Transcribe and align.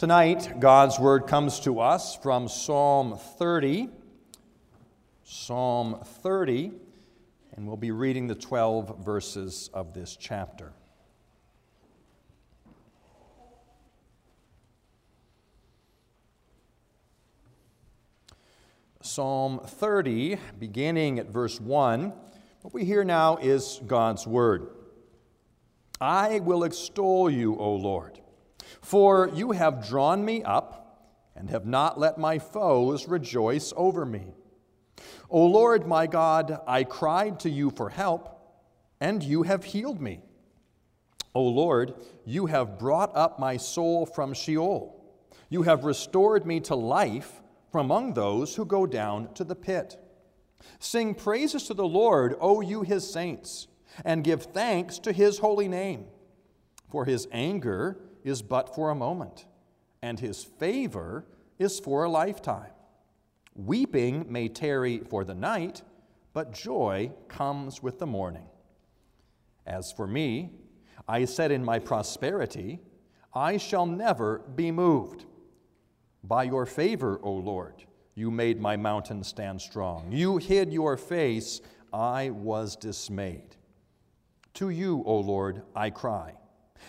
Tonight, 0.00 0.58
God's 0.58 0.98
word 0.98 1.26
comes 1.26 1.60
to 1.60 1.78
us 1.78 2.16
from 2.16 2.48
Psalm 2.48 3.18
30. 3.18 3.90
Psalm 5.24 6.00
30, 6.22 6.72
and 7.54 7.66
we'll 7.66 7.76
be 7.76 7.90
reading 7.90 8.26
the 8.26 8.34
12 8.34 9.04
verses 9.04 9.68
of 9.74 9.92
this 9.92 10.16
chapter. 10.16 10.72
Psalm 19.02 19.60
30, 19.66 20.38
beginning 20.58 21.18
at 21.18 21.26
verse 21.26 21.60
1, 21.60 22.14
what 22.62 22.72
we 22.72 22.86
hear 22.86 23.04
now 23.04 23.36
is 23.36 23.78
God's 23.86 24.26
word. 24.26 24.66
I 26.00 26.38
will 26.38 26.64
extol 26.64 27.28
you, 27.28 27.54
O 27.58 27.74
Lord. 27.74 28.19
For 28.80 29.28
you 29.34 29.52
have 29.52 29.86
drawn 29.86 30.24
me 30.24 30.42
up 30.42 30.80
and 31.36 31.50
have 31.50 31.66
not 31.66 31.98
let 31.98 32.18
my 32.18 32.38
foes 32.38 33.08
rejoice 33.08 33.72
over 33.76 34.04
me. 34.04 34.34
O 35.28 35.46
Lord 35.46 35.86
my 35.86 36.06
God, 36.06 36.60
I 36.66 36.84
cried 36.84 37.40
to 37.40 37.50
you 37.50 37.70
for 37.70 37.88
help, 37.88 38.36
and 39.00 39.22
you 39.22 39.44
have 39.44 39.64
healed 39.64 40.00
me. 40.00 40.20
O 41.34 41.42
Lord, 41.42 41.94
you 42.24 42.46
have 42.46 42.78
brought 42.78 43.14
up 43.16 43.38
my 43.38 43.56
soul 43.56 44.04
from 44.04 44.34
Sheol. 44.34 44.96
You 45.48 45.62
have 45.62 45.84
restored 45.84 46.44
me 46.46 46.60
to 46.60 46.74
life 46.74 47.40
from 47.70 47.86
among 47.86 48.14
those 48.14 48.56
who 48.56 48.64
go 48.64 48.86
down 48.86 49.32
to 49.34 49.44
the 49.44 49.54
pit. 49.54 49.96
Sing 50.78 51.14
praises 51.14 51.64
to 51.64 51.74
the 51.74 51.86
Lord, 51.86 52.34
O 52.40 52.60
you 52.60 52.82
his 52.82 53.10
saints, 53.10 53.68
and 54.04 54.24
give 54.24 54.42
thanks 54.42 54.98
to 54.98 55.12
his 55.12 55.38
holy 55.38 55.68
name. 55.68 56.06
For 56.90 57.04
his 57.04 57.28
anger 57.30 57.98
is 58.24 58.42
but 58.42 58.74
for 58.74 58.90
a 58.90 58.94
moment, 58.94 59.46
and 60.02 60.18
his 60.18 60.44
favor 60.44 61.26
is 61.58 61.78
for 61.78 62.04
a 62.04 62.08
lifetime. 62.08 62.70
Weeping 63.54 64.26
may 64.28 64.48
tarry 64.48 64.98
for 64.98 65.24
the 65.24 65.34
night, 65.34 65.82
but 66.32 66.52
joy 66.52 67.12
comes 67.28 67.82
with 67.82 67.98
the 67.98 68.06
morning. 68.06 68.46
As 69.66 69.92
for 69.92 70.06
me, 70.06 70.50
I 71.06 71.24
said 71.24 71.50
in 71.50 71.64
my 71.64 71.78
prosperity, 71.78 72.80
I 73.34 73.56
shall 73.56 73.86
never 73.86 74.38
be 74.38 74.70
moved. 74.70 75.26
By 76.24 76.44
your 76.44 76.66
favor, 76.66 77.20
O 77.22 77.32
Lord, 77.32 77.84
you 78.14 78.30
made 78.30 78.60
my 78.60 78.76
mountain 78.76 79.22
stand 79.24 79.60
strong. 79.60 80.10
You 80.10 80.38
hid 80.38 80.72
your 80.72 80.96
face, 80.96 81.60
I 81.92 82.30
was 82.30 82.76
dismayed. 82.76 83.56
To 84.54 84.70
you, 84.70 85.02
O 85.06 85.18
Lord, 85.18 85.62
I 85.74 85.90
cry 85.90 86.34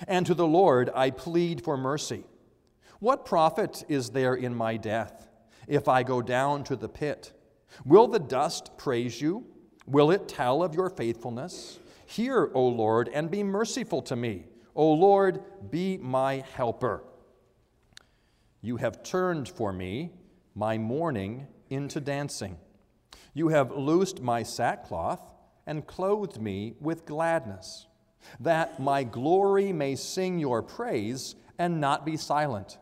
and 0.08 0.26
to 0.26 0.34
the 0.34 0.48
Lord 0.48 0.90
I 0.96 1.10
plead 1.10 1.64
for 1.64 1.78
mercy. 1.78 2.24
What 3.00 3.26
profit 3.26 3.84
is 3.90 4.10
there 4.10 4.36
in 4.36 4.54
my 4.56 4.78
death 4.78 5.28
if 5.68 5.88
I 5.88 6.04
go 6.04 6.22
down 6.22 6.64
to 6.66 6.76
the 6.76 6.90
pit? 6.90 7.34
Will 7.86 8.08
the 8.08 8.20
dust 8.20 8.78
praise 8.78 9.22
you? 9.22 9.46
Will 9.88 10.12
it 10.12 10.28
tell 10.28 10.62
of 10.62 10.76
your 10.76 10.90
faithfulness? 10.90 11.80
Hear, 12.06 12.52
O 12.54 12.68
Lord, 12.68 13.10
and 13.14 13.32
be 13.32 13.44
merciful 13.44 14.02
to 14.04 14.16
me. 14.16 14.46
O 14.76 14.92
Lord, 14.92 15.42
be 15.72 15.98
my 15.98 16.44
helper. 16.56 17.04
You 18.62 18.78
have 18.78 19.04
turned 19.04 19.50
for 19.50 19.74
me 19.74 20.12
my 20.54 20.78
mourning 20.78 21.48
into 21.70 22.00
dancing. 22.00 22.58
You 23.34 23.48
have 23.48 23.72
loosed 23.72 24.22
my 24.22 24.44
sackcloth 24.44 25.22
and 25.66 25.88
clothed 25.88 26.40
me 26.42 26.76
with 26.80 27.06
gladness 27.06 27.88
that 28.40 28.80
my 28.80 29.04
glory 29.04 29.72
may 29.72 29.96
sing 29.96 30.40
your 30.40 30.62
praise 30.62 31.36
and 31.58 31.80
not 31.80 32.06
be 32.06 32.18
silent. 32.18 32.78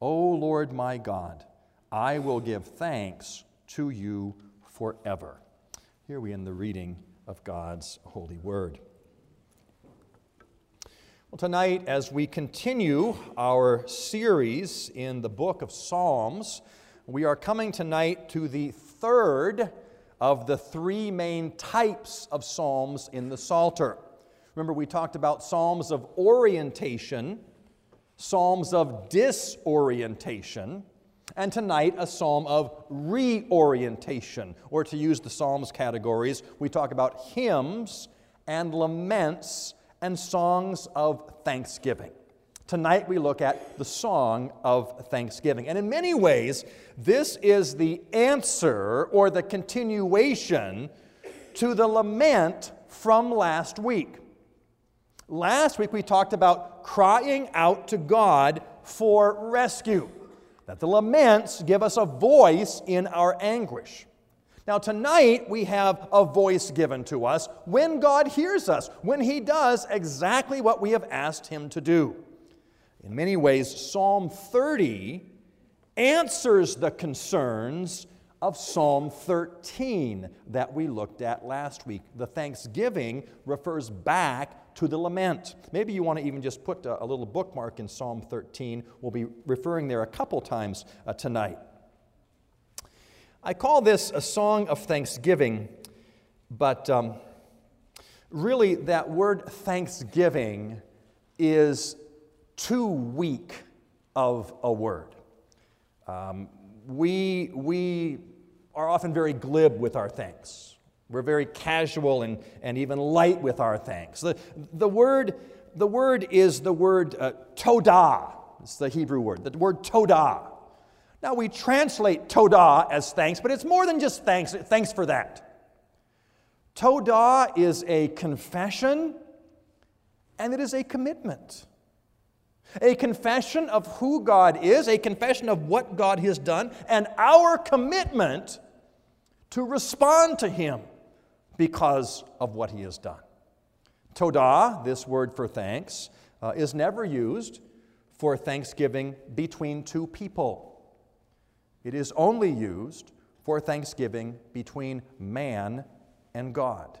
O 0.00 0.30
Lord 0.30 0.72
my 0.72 0.98
God, 0.98 1.44
I 1.90 2.18
will 2.18 2.40
give 2.40 2.64
thanks 2.64 3.44
to 3.68 3.90
you 3.90 4.34
forever. 4.70 5.40
Here 6.06 6.20
we 6.20 6.32
end 6.32 6.46
the 6.46 6.52
reading 6.52 6.96
of 7.26 7.42
God's 7.44 7.98
holy 8.04 8.38
word. 8.38 8.78
Well, 11.30 11.38
tonight, 11.38 11.88
as 11.88 12.12
we 12.12 12.26
continue 12.26 13.16
our 13.36 13.86
series 13.88 14.90
in 14.94 15.22
the 15.22 15.28
book 15.28 15.62
of 15.62 15.72
Psalms, 15.72 16.62
we 17.06 17.24
are 17.24 17.36
coming 17.36 17.72
tonight 17.72 18.28
to 18.30 18.48
the 18.48 18.70
third 18.70 19.72
of 20.20 20.46
the 20.46 20.56
three 20.56 21.10
main 21.10 21.56
types 21.56 22.28
of 22.30 22.44
Psalms 22.44 23.10
in 23.12 23.28
the 23.28 23.36
Psalter. 23.36 23.98
Remember, 24.56 24.72
we 24.72 24.86
talked 24.86 25.16
about 25.16 25.42
Psalms 25.42 25.92
of 25.92 26.06
orientation, 26.16 27.38
Psalms 28.16 28.72
of 28.72 29.10
disorientation, 29.10 30.82
and 31.36 31.52
tonight 31.52 31.94
a 31.98 32.06
psalm 32.06 32.46
of 32.46 32.84
reorientation. 32.88 34.54
Or 34.70 34.82
to 34.84 34.96
use 34.96 35.20
the 35.20 35.28
Psalms 35.28 35.70
categories, 35.70 36.42
we 36.58 36.70
talk 36.70 36.90
about 36.90 37.20
hymns 37.20 38.08
and 38.46 38.74
laments 38.74 39.74
and 40.00 40.18
songs 40.18 40.88
of 40.96 41.30
thanksgiving. 41.44 42.12
Tonight 42.66 43.06
we 43.06 43.18
look 43.18 43.42
at 43.42 43.76
the 43.76 43.84
song 43.84 44.52
of 44.64 45.06
thanksgiving. 45.10 45.68
And 45.68 45.76
in 45.76 45.90
many 45.90 46.14
ways, 46.14 46.64
this 46.96 47.36
is 47.42 47.76
the 47.76 48.00
answer 48.14 49.04
or 49.12 49.28
the 49.28 49.42
continuation 49.42 50.88
to 51.54 51.74
the 51.74 51.86
lament 51.86 52.72
from 52.88 53.30
last 53.30 53.78
week. 53.78 54.16
Last 55.28 55.80
week 55.80 55.92
we 55.92 56.02
talked 56.02 56.32
about 56.32 56.84
crying 56.84 57.48
out 57.52 57.88
to 57.88 57.98
God 57.98 58.62
for 58.84 59.50
rescue, 59.50 60.08
that 60.66 60.78
the 60.78 60.86
laments 60.86 61.62
give 61.64 61.82
us 61.82 61.96
a 61.96 62.06
voice 62.06 62.80
in 62.86 63.08
our 63.08 63.36
anguish. 63.40 64.06
Now, 64.68 64.78
tonight 64.78 65.48
we 65.50 65.64
have 65.64 66.08
a 66.12 66.24
voice 66.24 66.70
given 66.70 67.02
to 67.04 67.24
us 67.24 67.48
when 67.64 67.98
God 67.98 68.28
hears 68.28 68.68
us, 68.68 68.88
when 69.02 69.20
He 69.20 69.40
does 69.40 69.86
exactly 69.90 70.60
what 70.60 70.80
we 70.80 70.90
have 70.90 71.06
asked 71.10 71.48
Him 71.48 71.68
to 71.70 71.80
do. 71.80 72.16
In 73.02 73.14
many 73.14 73.36
ways, 73.36 73.74
Psalm 73.74 74.28
30 74.30 75.24
answers 75.96 76.76
the 76.76 76.90
concerns 76.90 78.06
of 78.42 78.56
Psalm 78.56 79.10
13 79.10 80.28
that 80.48 80.72
we 80.72 80.86
looked 80.86 81.22
at 81.22 81.44
last 81.44 81.86
week. 81.86 82.02
The 82.14 82.26
thanksgiving 82.26 83.24
refers 83.44 83.88
back 83.90 84.65
to 84.76 84.86
the 84.86 84.98
lament. 84.98 85.56
Maybe 85.72 85.92
you 85.92 86.02
want 86.02 86.18
to 86.18 86.24
even 86.24 86.42
just 86.42 86.62
put 86.62 86.86
a, 86.86 87.02
a 87.02 87.04
little 87.04 87.26
bookmark 87.26 87.80
in 87.80 87.88
Psalm 87.88 88.20
13. 88.20 88.84
We'll 89.00 89.10
be 89.10 89.26
referring 89.46 89.88
there 89.88 90.02
a 90.02 90.06
couple 90.06 90.40
times 90.40 90.84
uh, 91.06 91.14
tonight. 91.14 91.58
I 93.42 93.54
call 93.54 93.80
this 93.80 94.12
a 94.14 94.20
song 94.20 94.68
of 94.68 94.80
thanksgiving, 94.80 95.68
but 96.50 96.90
um, 96.90 97.14
really 98.30 98.74
that 98.74 99.08
word 99.08 99.46
thanksgiving 99.46 100.82
is 101.38 101.96
too 102.56 102.86
weak 102.86 103.54
of 104.14 104.52
a 104.62 104.72
word. 104.72 105.14
Um, 106.06 106.48
we, 106.86 107.50
we 107.54 108.18
are 108.74 108.88
often 108.88 109.14
very 109.14 109.32
glib 109.32 109.80
with 109.80 109.96
our 109.96 110.08
thanks. 110.08 110.75
We're 111.08 111.22
very 111.22 111.46
casual 111.46 112.22
and, 112.22 112.38
and 112.62 112.78
even 112.78 112.98
light 112.98 113.40
with 113.40 113.60
our 113.60 113.78
thanks. 113.78 114.20
The, 114.20 114.36
the, 114.72 114.88
word, 114.88 115.34
the 115.74 115.86
word 115.86 116.26
is 116.30 116.60
the 116.60 116.72
word 116.72 117.14
uh, 117.18 117.32
todah. 117.54 118.32
It's 118.62 118.76
the 118.76 118.88
Hebrew 118.88 119.20
word, 119.20 119.44
the 119.44 119.56
word 119.56 119.84
todah. 119.84 120.50
Now 121.22 121.34
we 121.34 121.48
translate 121.48 122.28
todah 122.28 122.90
as 122.90 123.12
thanks, 123.12 123.40
but 123.40 123.50
it's 123.50 123.64
more 123.64 123.86
than 123.86 124.00
just 124.00 124.24
thanks. 124.24 124.52
Thanks 124.52 124.92
for 124.92 125.06
that. 125.06 125.42
Todah 126.74 127.56
is 127.56 127.84
a 127.86 128.08
confession 128.08 129.14
and 130.38 130.52
it 130.52 130.60
is 130.60 130.74
a 130.74 130.82
commitment. 130.82 131.66
A 132.82 132.96
confession 132.96 133.68
of 133.68 133.86
who 133.98 134.24
God 134.24 134.62
is, 134.62 134.88
a 134.88 134.98
confession 134.98 135.48
of 135.48 135.68
what 135.68 135.96
God 135.96 136.18
has 136.18 136.36
done, 136.36 136.72
and 136.88 137.06
our 137.16 137.56
commitment 137.56 138.58
to 139.50 139.62
respond 139.62 140.40
to 140.40 140.48
Him 140.48 140.80
because 141.56 142.24
of 142.40 142.54
what 142.54 142.70
he 142.70 142.82
has 142.82 142.98
done. 142.98 143.20
Todah, 144.14 144.84
this 144.84 145.06
word 145.06 145.34
for 145.34 145.46
thanks, 145.46 146.10
uh, 146.42 146.52
is 146.56 146.74
never 146.74 147.04
used 147.04 147.60
for 148.18 148.36
thanksgiving 148.36 149.14
between 149.34 149.82
two 149.82 150.06
people. 150.06 150.80
It 151.84 151.94
is 151.94 152.12
only 152.16 152.50
used 152.50 153.12
for 153.44 153.60
thanksgiving 153.60 154.38
between 154.52 155.02
man 155.18 155.84
and 156.34 156.54
God. 156.54 156.98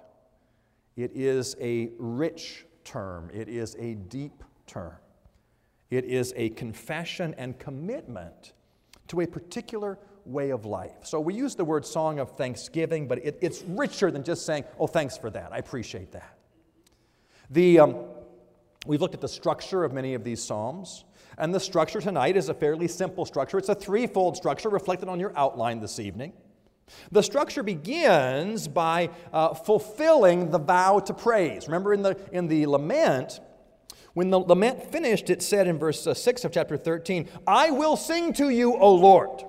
It 0.96 1.12
is 1.14 1.56
a 1.60 1.90
rich 1.98 2.66
term, 2.84 3.30
it 3.32 3.48
is 3.48 3.74
a 3.78 3.94
deep 3.94 4.44
term. 4.66 4.96
It 5.90 6.04
is 6.04 6.32
a 6.36 6.50
confession 6.50 7.34
and 7.38 7.58
commitment 7.58 8.52
to 9.08 9.20
a 9.20 9.26
particular 9.26 9.98
way 10.24 10.50
of 10.50 10.64
life. 10.64 11.04
So 11.04 11.20
we 11.20 11.34
use 11.34 11.54
the 11.54 11.64
word 11.64 11.86
song 11.86 12.18
of 12.18 12.36
thanksgiving, 12.36 13.06
but 13.06 13.18
it, 13.24 13.38
it's 13.40 13.62
richer 13.62 14.10
than 14.10 14.24
just 14.24 14.44
saying, 14.44 14.64
oh, 14.78 14.86
thanks 14.86 15.16
for 15.16 15.30
that. 15.30 15.52
I 15.52 15.58
appreciate 15.58 16.12
that. 16.12 16.36
The, 17.50 17.78
um, 17.78 17.96
we've 18.86 19.00
looked 19.00 19.14
at 19.14 19.20
the 19.20 19.28
structure 19.28 19.84
of 19.84 19.92
many 19.92 20.14
of 20.14 20.24
these 20.24 20.42
psalms. 20.42 21.04
And 21.38 21.54
the 21.54 21.60
structure 21.60 22.00
tonight 22.00 22.36
is 22.36 22.48
a 22.48 22.54
fairly 22.54 22.88
simple 22.88 23.26
structure. 23.26 23.58
It's 23.58 23.68
a 23.68 23.74
threefold 23.74 24.36
structure 24.36 24.68
reflected 24.68 25.08
on 25.08 25.20
your 25.20 25.32
outline 25.36 25.80
this 25.80 26.00
evening. 26.00 26.32
The 27.10 27.22
structure 27.22 27.62
begins 27.62 28.68
by 28.68 29.10
uh, 29.32 29.54
fulfilling 29.54 30.50
the 30.50 30.58
vow 30.58 31.00
to 31.00 31.12
praise. 31.12 31.66
Remember 31.66 31.92
in 31.92 32.02
the, 32.02 32.16
in 32.32 32.48
the 32.48 32.66
lament, 32.66 33.40
when 34.16 34.30
the 34.30 34.38
lament 34.38 34.82
finished, 34.82 35.28
it 35.28 35.42
said 35.42 35.66
in 35.66 35.78
verse 35.78 36.06
uh, 36.06 36.14
6 36.14 36.46
of 36.46 36.50
chapter 36.50 36.78
13, 36.78 37.28
I 37.46 37.68
will 37.68 37.98
sing 37.98 38.32
to 38.32 38.48
you, 38.48 38.74
O 38.74 38.94
Lord. 38.94 39.44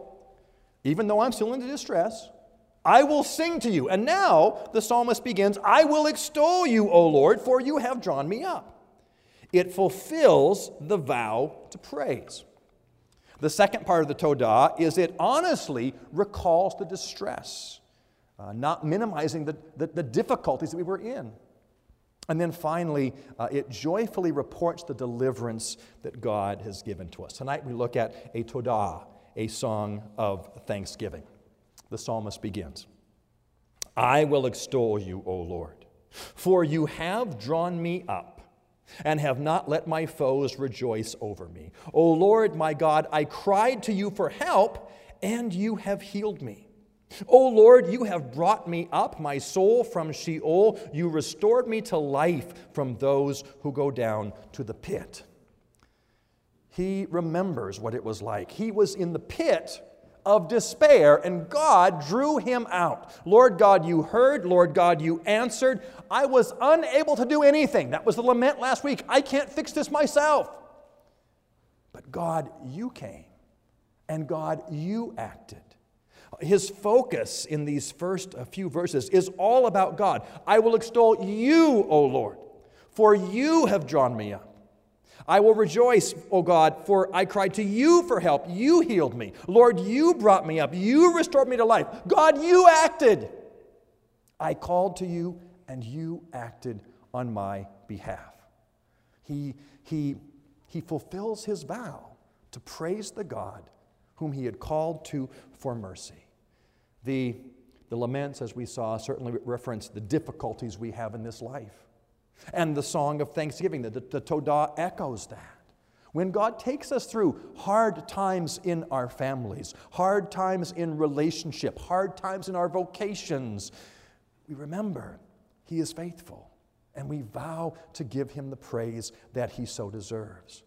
Even 0.83 1.07
though 1.07 1.21
I'm 1.21 1.31
still 1.31 1.53
in 1.53 1.65
distress, 1.65 2.27
I 2.83 3.03
will 3.03 3.23
sing 3.23 3.61
to 3.61 3.69
you. 3.69 3.87
And 3.87 4.03
now 4.03 4.69
the 4.73 4.81
psalmist 4.81 5.23
begins, 5.23 5.57
I 5.63 5.85
will 5.85 6.05
extol 6.05 6.67
you, 6.67 6.89
O 6.89 7.07
Lord, 7.07 7.39
for 7.39 7.61
you 7.61 7.77
have 7.77 8.01
drawn 8.01 8.27
me 8.27 8.43
up. 8.43 8.83
It 9.53 9.71
fulfills 9.71 10.69
the 10.81 10.97
vow 10.97 11.59
to 11.69 11.77
praise. 11.77 12.43
The 13.39 13.49
second 13.49 13.85
part 13.85 14.01
of 14.01 14.09
the 14.09 14.15
Todah 14.15 14.81
is 14.81 14.97
it 14.97 15.15
honestly 15.17 15.93
recalls 16.11 16.75
the 16.77 16.83
distress, 16.83 17.79
uh, 18.37 18.51
not 18.51 18.85
minimizing 18.85 19.45
the, 19.45 19.55
the, 19.77 19.87
the, 19.87 20.03
difficulties 20.03 20.71
that 20.71 20.77
we 20.77 20.83
were 20.83 20.99
in. 20.99 21.31
And 22.29 22.39
then 22.41 22.51
finally, 22.51 23.13
uh, 23.39 23.47
it 23.51 23.69
joyfully 23.69 24.31
reports 24.31 24.83
the 24.83 24.93
deliverance 24.93 25.77
that 26.03 26.19
God 26.19 26.61
has 26.61 26.81
given 26.81 27.07
to 27.09 27.23
us. 27.23 27.33
Tonight 27.33 27.65
we 27.65 27.73
look 27.73 27.95
at 27.95 28.31
a 28.33 28.43
Todah, 28.43 29.05
a 29.35 29.47
song 29.47 30.03
of 30.17 30.49
thanksgiving. 30.65 31.23
The 31.89 31.97
psalmist 31.97 32.41
begins 32.41 32.87
I 33.95 34.25
will 34.25 34.45
extol 34.45 34.99
you, 34.99 35.23
O 35.25 35.37
Lord, 35.37 35.85
for 36.09 36.63
you 36.63 36.85
have 36.85 37.39
drawn 37.39 37.81
me 37.81 38.03
up 38.07 38.41
and 39.03 39.19
have 39.19 39.39
not 39.39 39.67
let 39.67 39.87
my 39.87 40.05
foes 40.05 40.57
rejoice 40.57 41.15
over 41.21 41.47
me. 41.47 41.71
O 41.93 42.11
Lord 42.11 42.55
my 42.55 42.73
God, 42.73 43.07
I 43.11 43.25
cried 43.25 43.83
to 43.83 43.93
you 43.93 44.09
for 44.11 44.29
help, 44.29 44.91
and 45.21 45.53
you 45.53 45.77
have 45.77 46.01
healed 46.01 46.41
me. 46.41 46.66
O 47.27 47.47
Lord, 47.47 47.91
you 47.91 48.03
have 48.03 48.33
brought 48.33 48.67
me 48.67 48.89
up, 48.91 49.19
my 49.19 49.37
soul 49.37 49.83
from 49.83 50.11
Sheol. 50.11 50.79
You 50.93 51.09
restored 51.09 51.67
me 51.67 51.81
to 51.83 51.97
life 51.97 52.73
from 52.73 52.97
those 52.97 53.43
who 53.61 53.71
go 53.71 53.91
down 53.91 54.33
to 54.53 54.63
the 54.63 54.73
pit. 54.73 55.23
He 56.69 57.07
remembers 57.09 57.79
what 57.79 57.95
it 57.95 58.03
was 58.03 58.21
like. 58.21 58.51
He 58.51 58.71
was 58.71 58.93
in 58.93 59.13
the 59.13 59.19
pit 59.19 59.81
of 60.25 60.49
despair, 60.49 61.15
and 61.15 61.49
God 61.49 62.05
drew 62.05 62.37
him 62.37 62.67
out. 62.69 63.13
Lord 63.25 63.57
God, 63.57 63.85
you 63.85 64.03
heard. 64.03 64.45
Lord 64.45 64.73
God, 64.73 65.01
you 65.01 65.21
answered. 65.25 65.81
I 66.11 66.25
was 66.25 66.53
unable 66.61 67.15
to 67.15 67.25
do 67.25 67.43
anything. 67.43 67.91
That 67.91 68.05
was 68.05 68.17
the 68.17 68.21
lament 68.21 68.59
last 68.59 68.83
week. 68.83 69.03
I 69.07 69.21
can't 69.21 69.49
fix 69.49 69.71
this 69.71 69.89
myself. 69.89 70.51
But 71.93 72.11
God, 72.11 72.51
you 72.65 72.89
came, 72.89 73.25
and 74.09 74.27
God, 74.27 74.61
you 74.69 75.15
acted. 75.17 75.61
His 76.39 76.69
focus 76.69 77.45
in 77.45 77.65
these 77.65 77.91
first 77.91 78.35
few 78.51 78.69
verses 78.69 79.09
is 79.09 79.29
all 79.37 79.65
about 79.65 79.97
God. 79.97 80.23
I 80.45 80.59
will 80.59 80.75
extol 80.75 81.23
you, 81.23 81.85
O 81.89 82.05
Lord, 82.05 82.37
for 82.91 83.15
you 83.15 83.65
have 83.65 83.87
drawn 83.87 84.15
me 84.15 84.33
up. 84.33 84.43
I 85.27 85.41
will 85.41 85.53
rejoice, 85.53 86.13
O 86.31 86.41
God, 86.41 86.85
for 86.85 87.13
I 87.13 87.25
cried 87.25 87.55
to 87.55 87.63
you 87.63 88.03
for 88.03 88.19
help. 88.19 88.45
You 88.47 88.79
healed 88.79 89.15
me. 89.15 89.33
Lord, 89.47 89.79
you 89.79 90.13
brought 90.13 90.47
me 90.47 90.59
up. 90.59 90.73
You 90.73 91.15
restored 91.15 91.49
me 91.49 91.57
to 91.57 91.65
life. 91.65 91.87
God, 92.07 92.41
you 92.41 92.67
acted. 92.69 93.29
I 94.39 94.53
called 94.53 94.97
to 94.97 95.05
you, 95.05 95.39
and 95.67 95.83
you 95.83 96.23
acted 96.31 96.81
on 97.13 97.33
my 97.33 97.67
behalf. 97.87 98.33
He, 99.23 99.55
he, 99.83 100.15
he 100.67 100.79
fulfills 100.79 101.43
his 101.43 101.63
vow 101.63 102.11
to 102.51 102.59
praise 102.61 103.11
the 103.11 103.23
God 103.23 103.63
whom 104.17 104.31
he 104.31 104.45
had 104.45 104.59
called 104.59 105.05
to 105.05 105.29
for 105.53 105.73
mercy. 105.73 106.27
The, 107.03 107.35
the 107.89 107.95
laments, 107.95 108.41
as 108.41 108.55
we 108.55 108.65
saw, 108.65 108.97
certainly 108.97 109.33
reference 109.45 109.87
the 109.87 110.01
difficulties 110.01 110.77
we 110.77 110.91
have 110.91 111.15
in 111.15 111.23
this 111.23 111.41
life. 111.41 111.87
And 112.53 112.75
the 112.75 112.83
song 112.83 113.21
of 113.21 113.33
thanksgiving, 113.33 113.81
the, 113.81 113.89
the, 113.89 113.99
the 114.01 114.21
Todah 114.21 114.73
echoes 114.77 115.27
that. 115.27 115.53
When 116.11 116.31
God 116.31 116.59
takes 116.59 116.91
us 116.91 117.05
through 117.05 117.39
hard 117.55 118.07
times 118.07 118.59
in 118.63 118.85
our 118.91 119.09
families, 119.09 119.73
hard 119.91 120.31
times 120.31 120.71
in 120.71 120.97
relationship, 120.97 121.77
hard 121.77 122.17
times 122.17 122.49
in 122.49 122.55
our 122.55 122.69
vocations, 122.69 123.71
we 124.47 124.55
remember 124.55 125.19
He 125.65 125.79
is 125.79 125.93
faithful 125.93 126.49
and 126.95 127.07
we 127.07 127.21
vow 127.21 127.75
to 127.93 128.03
give 128.03 128.31
Him 128.31 128.49
the 128.49 128.55
praise 128.55 129.11
that 129.33 129.51
He 129.51 129.65
so 129.65 129.91
deserves. 129.91 130.63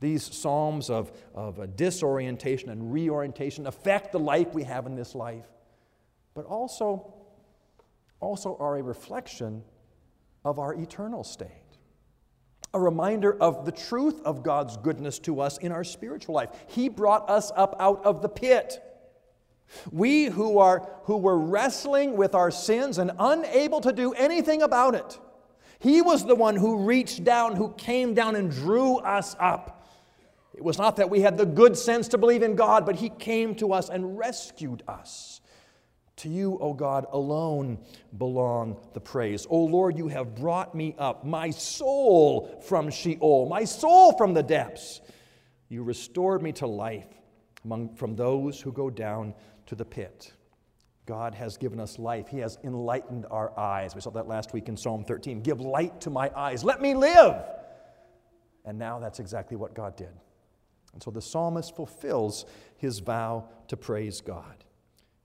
These 0.00 0.34
psalms 0.34 0.90
of, 0.90 1.12
of 1.34 1.76
disorientation 1.76 2.70
and 2.70 2.92
reorientation 2.92 3.66
affect 3.66 4.12
the 4.12 4.18
life 4.18 4.52
we 4.52 4.64
have 4.64 4.86
in 4.86 4.96
this 4.96 5.14
life, 5.14 5.46
but 6.34 6.44
also, 6.44 7.14
also 8.20 8.56
are 8.58 8.76
a 8.76 8.82
reflection 8.82 9.62
of 10.44 10.58
our 10.58 10.74
eternal 10.74 11.24
state. 11.24 11.48
A 12.74 12.80
reminder 12.80 13.40
of 13.40 13.64
the 13.64 13.72
truth 13.72 14.20
of 14.24 14.42
God's 14.42 14.76
goodness 14.76 15.18
to 15.20 15.40
us 15.40 15.58
in 15.58 15.70
our 15.70 15.84
spiritual 15.84 16.34
life. 16.34 16.50
He 16.66 16.88
brought 16.88 17.30
us 17.30 17.52
up 17.54 17.76
out 17.78 18.04
of 18.04 18.20
the 18.20 18.28
pit. 18.28 18.82
We 19.90 20.26
who, 20.26 20.58
are, 20.58 20.90
who 21.04 21.16
were 21.16 21.38
wrestling 21.38 22.16
with 22.16 22.34
our 22.34 22.50
sins 22.50 22.98
and 22.98 23.12
unable 23.18 23.80
to 23.80 23.92
do 23.92 24.12
anything 24.12 24.62
about 24.62 24.94
it, 24.94 25.18
He 25.78 26.02
was 26.02 26.24
the 26.24 26.34
one 26.34 26.56
who 26.56 26.84
reached 26.84 27.24
down, 27.24 27.56
who 27.56 27.72
came 27.74 28.12
down 28.12 28.36
and 28.36 28.50
drew 28.50 28.96
us 28.98 29.36
up. 29.38 29.73
It 30.54 30.62
was 30.62 30.78
not 30.78 30.96
that 30.96 31.10
we 31.10 31.20
had 31.20 31.36
the 31.36 31.46
good 31.46 31.76
sense 31.76 32.08
to 32.08 32.18
believe 32.18 32.42
in 32.42 32.54
God, 32.54 32.86
but 32.86 32.96
He 32.96 33.08
came 33.08 33.54
to 33.56 33.72
us 33.72 33.88
and 33.88 34.16
rescued 34.16 34.82
us. 34.86 35.40
To 36.18 36.28
you, 36.28 36.58
O 36.60 36.72
God, 36.72 37.06
alone 37.10 37.78
belong 38.16 38.80
the 38.92 39.00
praise. 39.00 39.48
O 39.50 39.58
Lord, 39.64 39.98
you 39.98 40.06
have 40.06 40.36
brought 40.36 40.72
me 40.72 40.94
up, 40.96 41.24
my 41.24 41.50
soul 41.50 42.62
from 42.68 42.88
Sheol, 42.88 43.48
my 43.48 43.64
soul 43.64 44.16
from 44.16 44.32
the 44.32 44.42
depths. 44.42 45.00
You 45.68 45.82
restored 45.82 46.40
me 46.40 46.52
to 46.52 46.68
life 46.68 47.08
among, 47.64 47.96
from 47.96 48.14
those 48.14 48.60
who 48.60 48.70
go 48.70 48.90
down 48.90 49.34
to 49.66 49.74
the 49.74 49.84
pit. 49.84 50.32
God 51.04 51.34
has 51.34 51.56
given 51.56 51.80
us 51.80 51.98
life. 51.98 52.28
He 52.28 52.38
has 52.38 52.58
enlightened 52.62 53.26
our 53.30 53.58
eyes. 53.58 53.94
We 53.94 54.00
saw 54.00 54.10
that 54.10 54.28
last 54.28 54.52
week 54.52 54.68
in 54.68 54.76
Psalm 54.76 55.04
13. 55.04 55.42
Give 55.42 55.60
light 55.60 56.00
to 56.02 56.10
my 56.10 56.30
eyes. 56.34 56.62
Let 56.62 56.80
me 56.80 56.94
live. 56.94 57.42
And 58.64 58.78
now 58.78 59.00
that's 59.00 59.18
exactly 59.18 59.56
what 59.56 59.74
God 59.74 59.96
did. 59.96 60.12
And 60.94 61.02
so 61.02 61.10
the 61.10 61.20
psalmist 61.20 61.76
fulfills 61.76 62.46
his 62.76 63.00
vow 63.00 63.48
to 63.68 63.76
praise 63.76 64.20
God. 64.20 64.64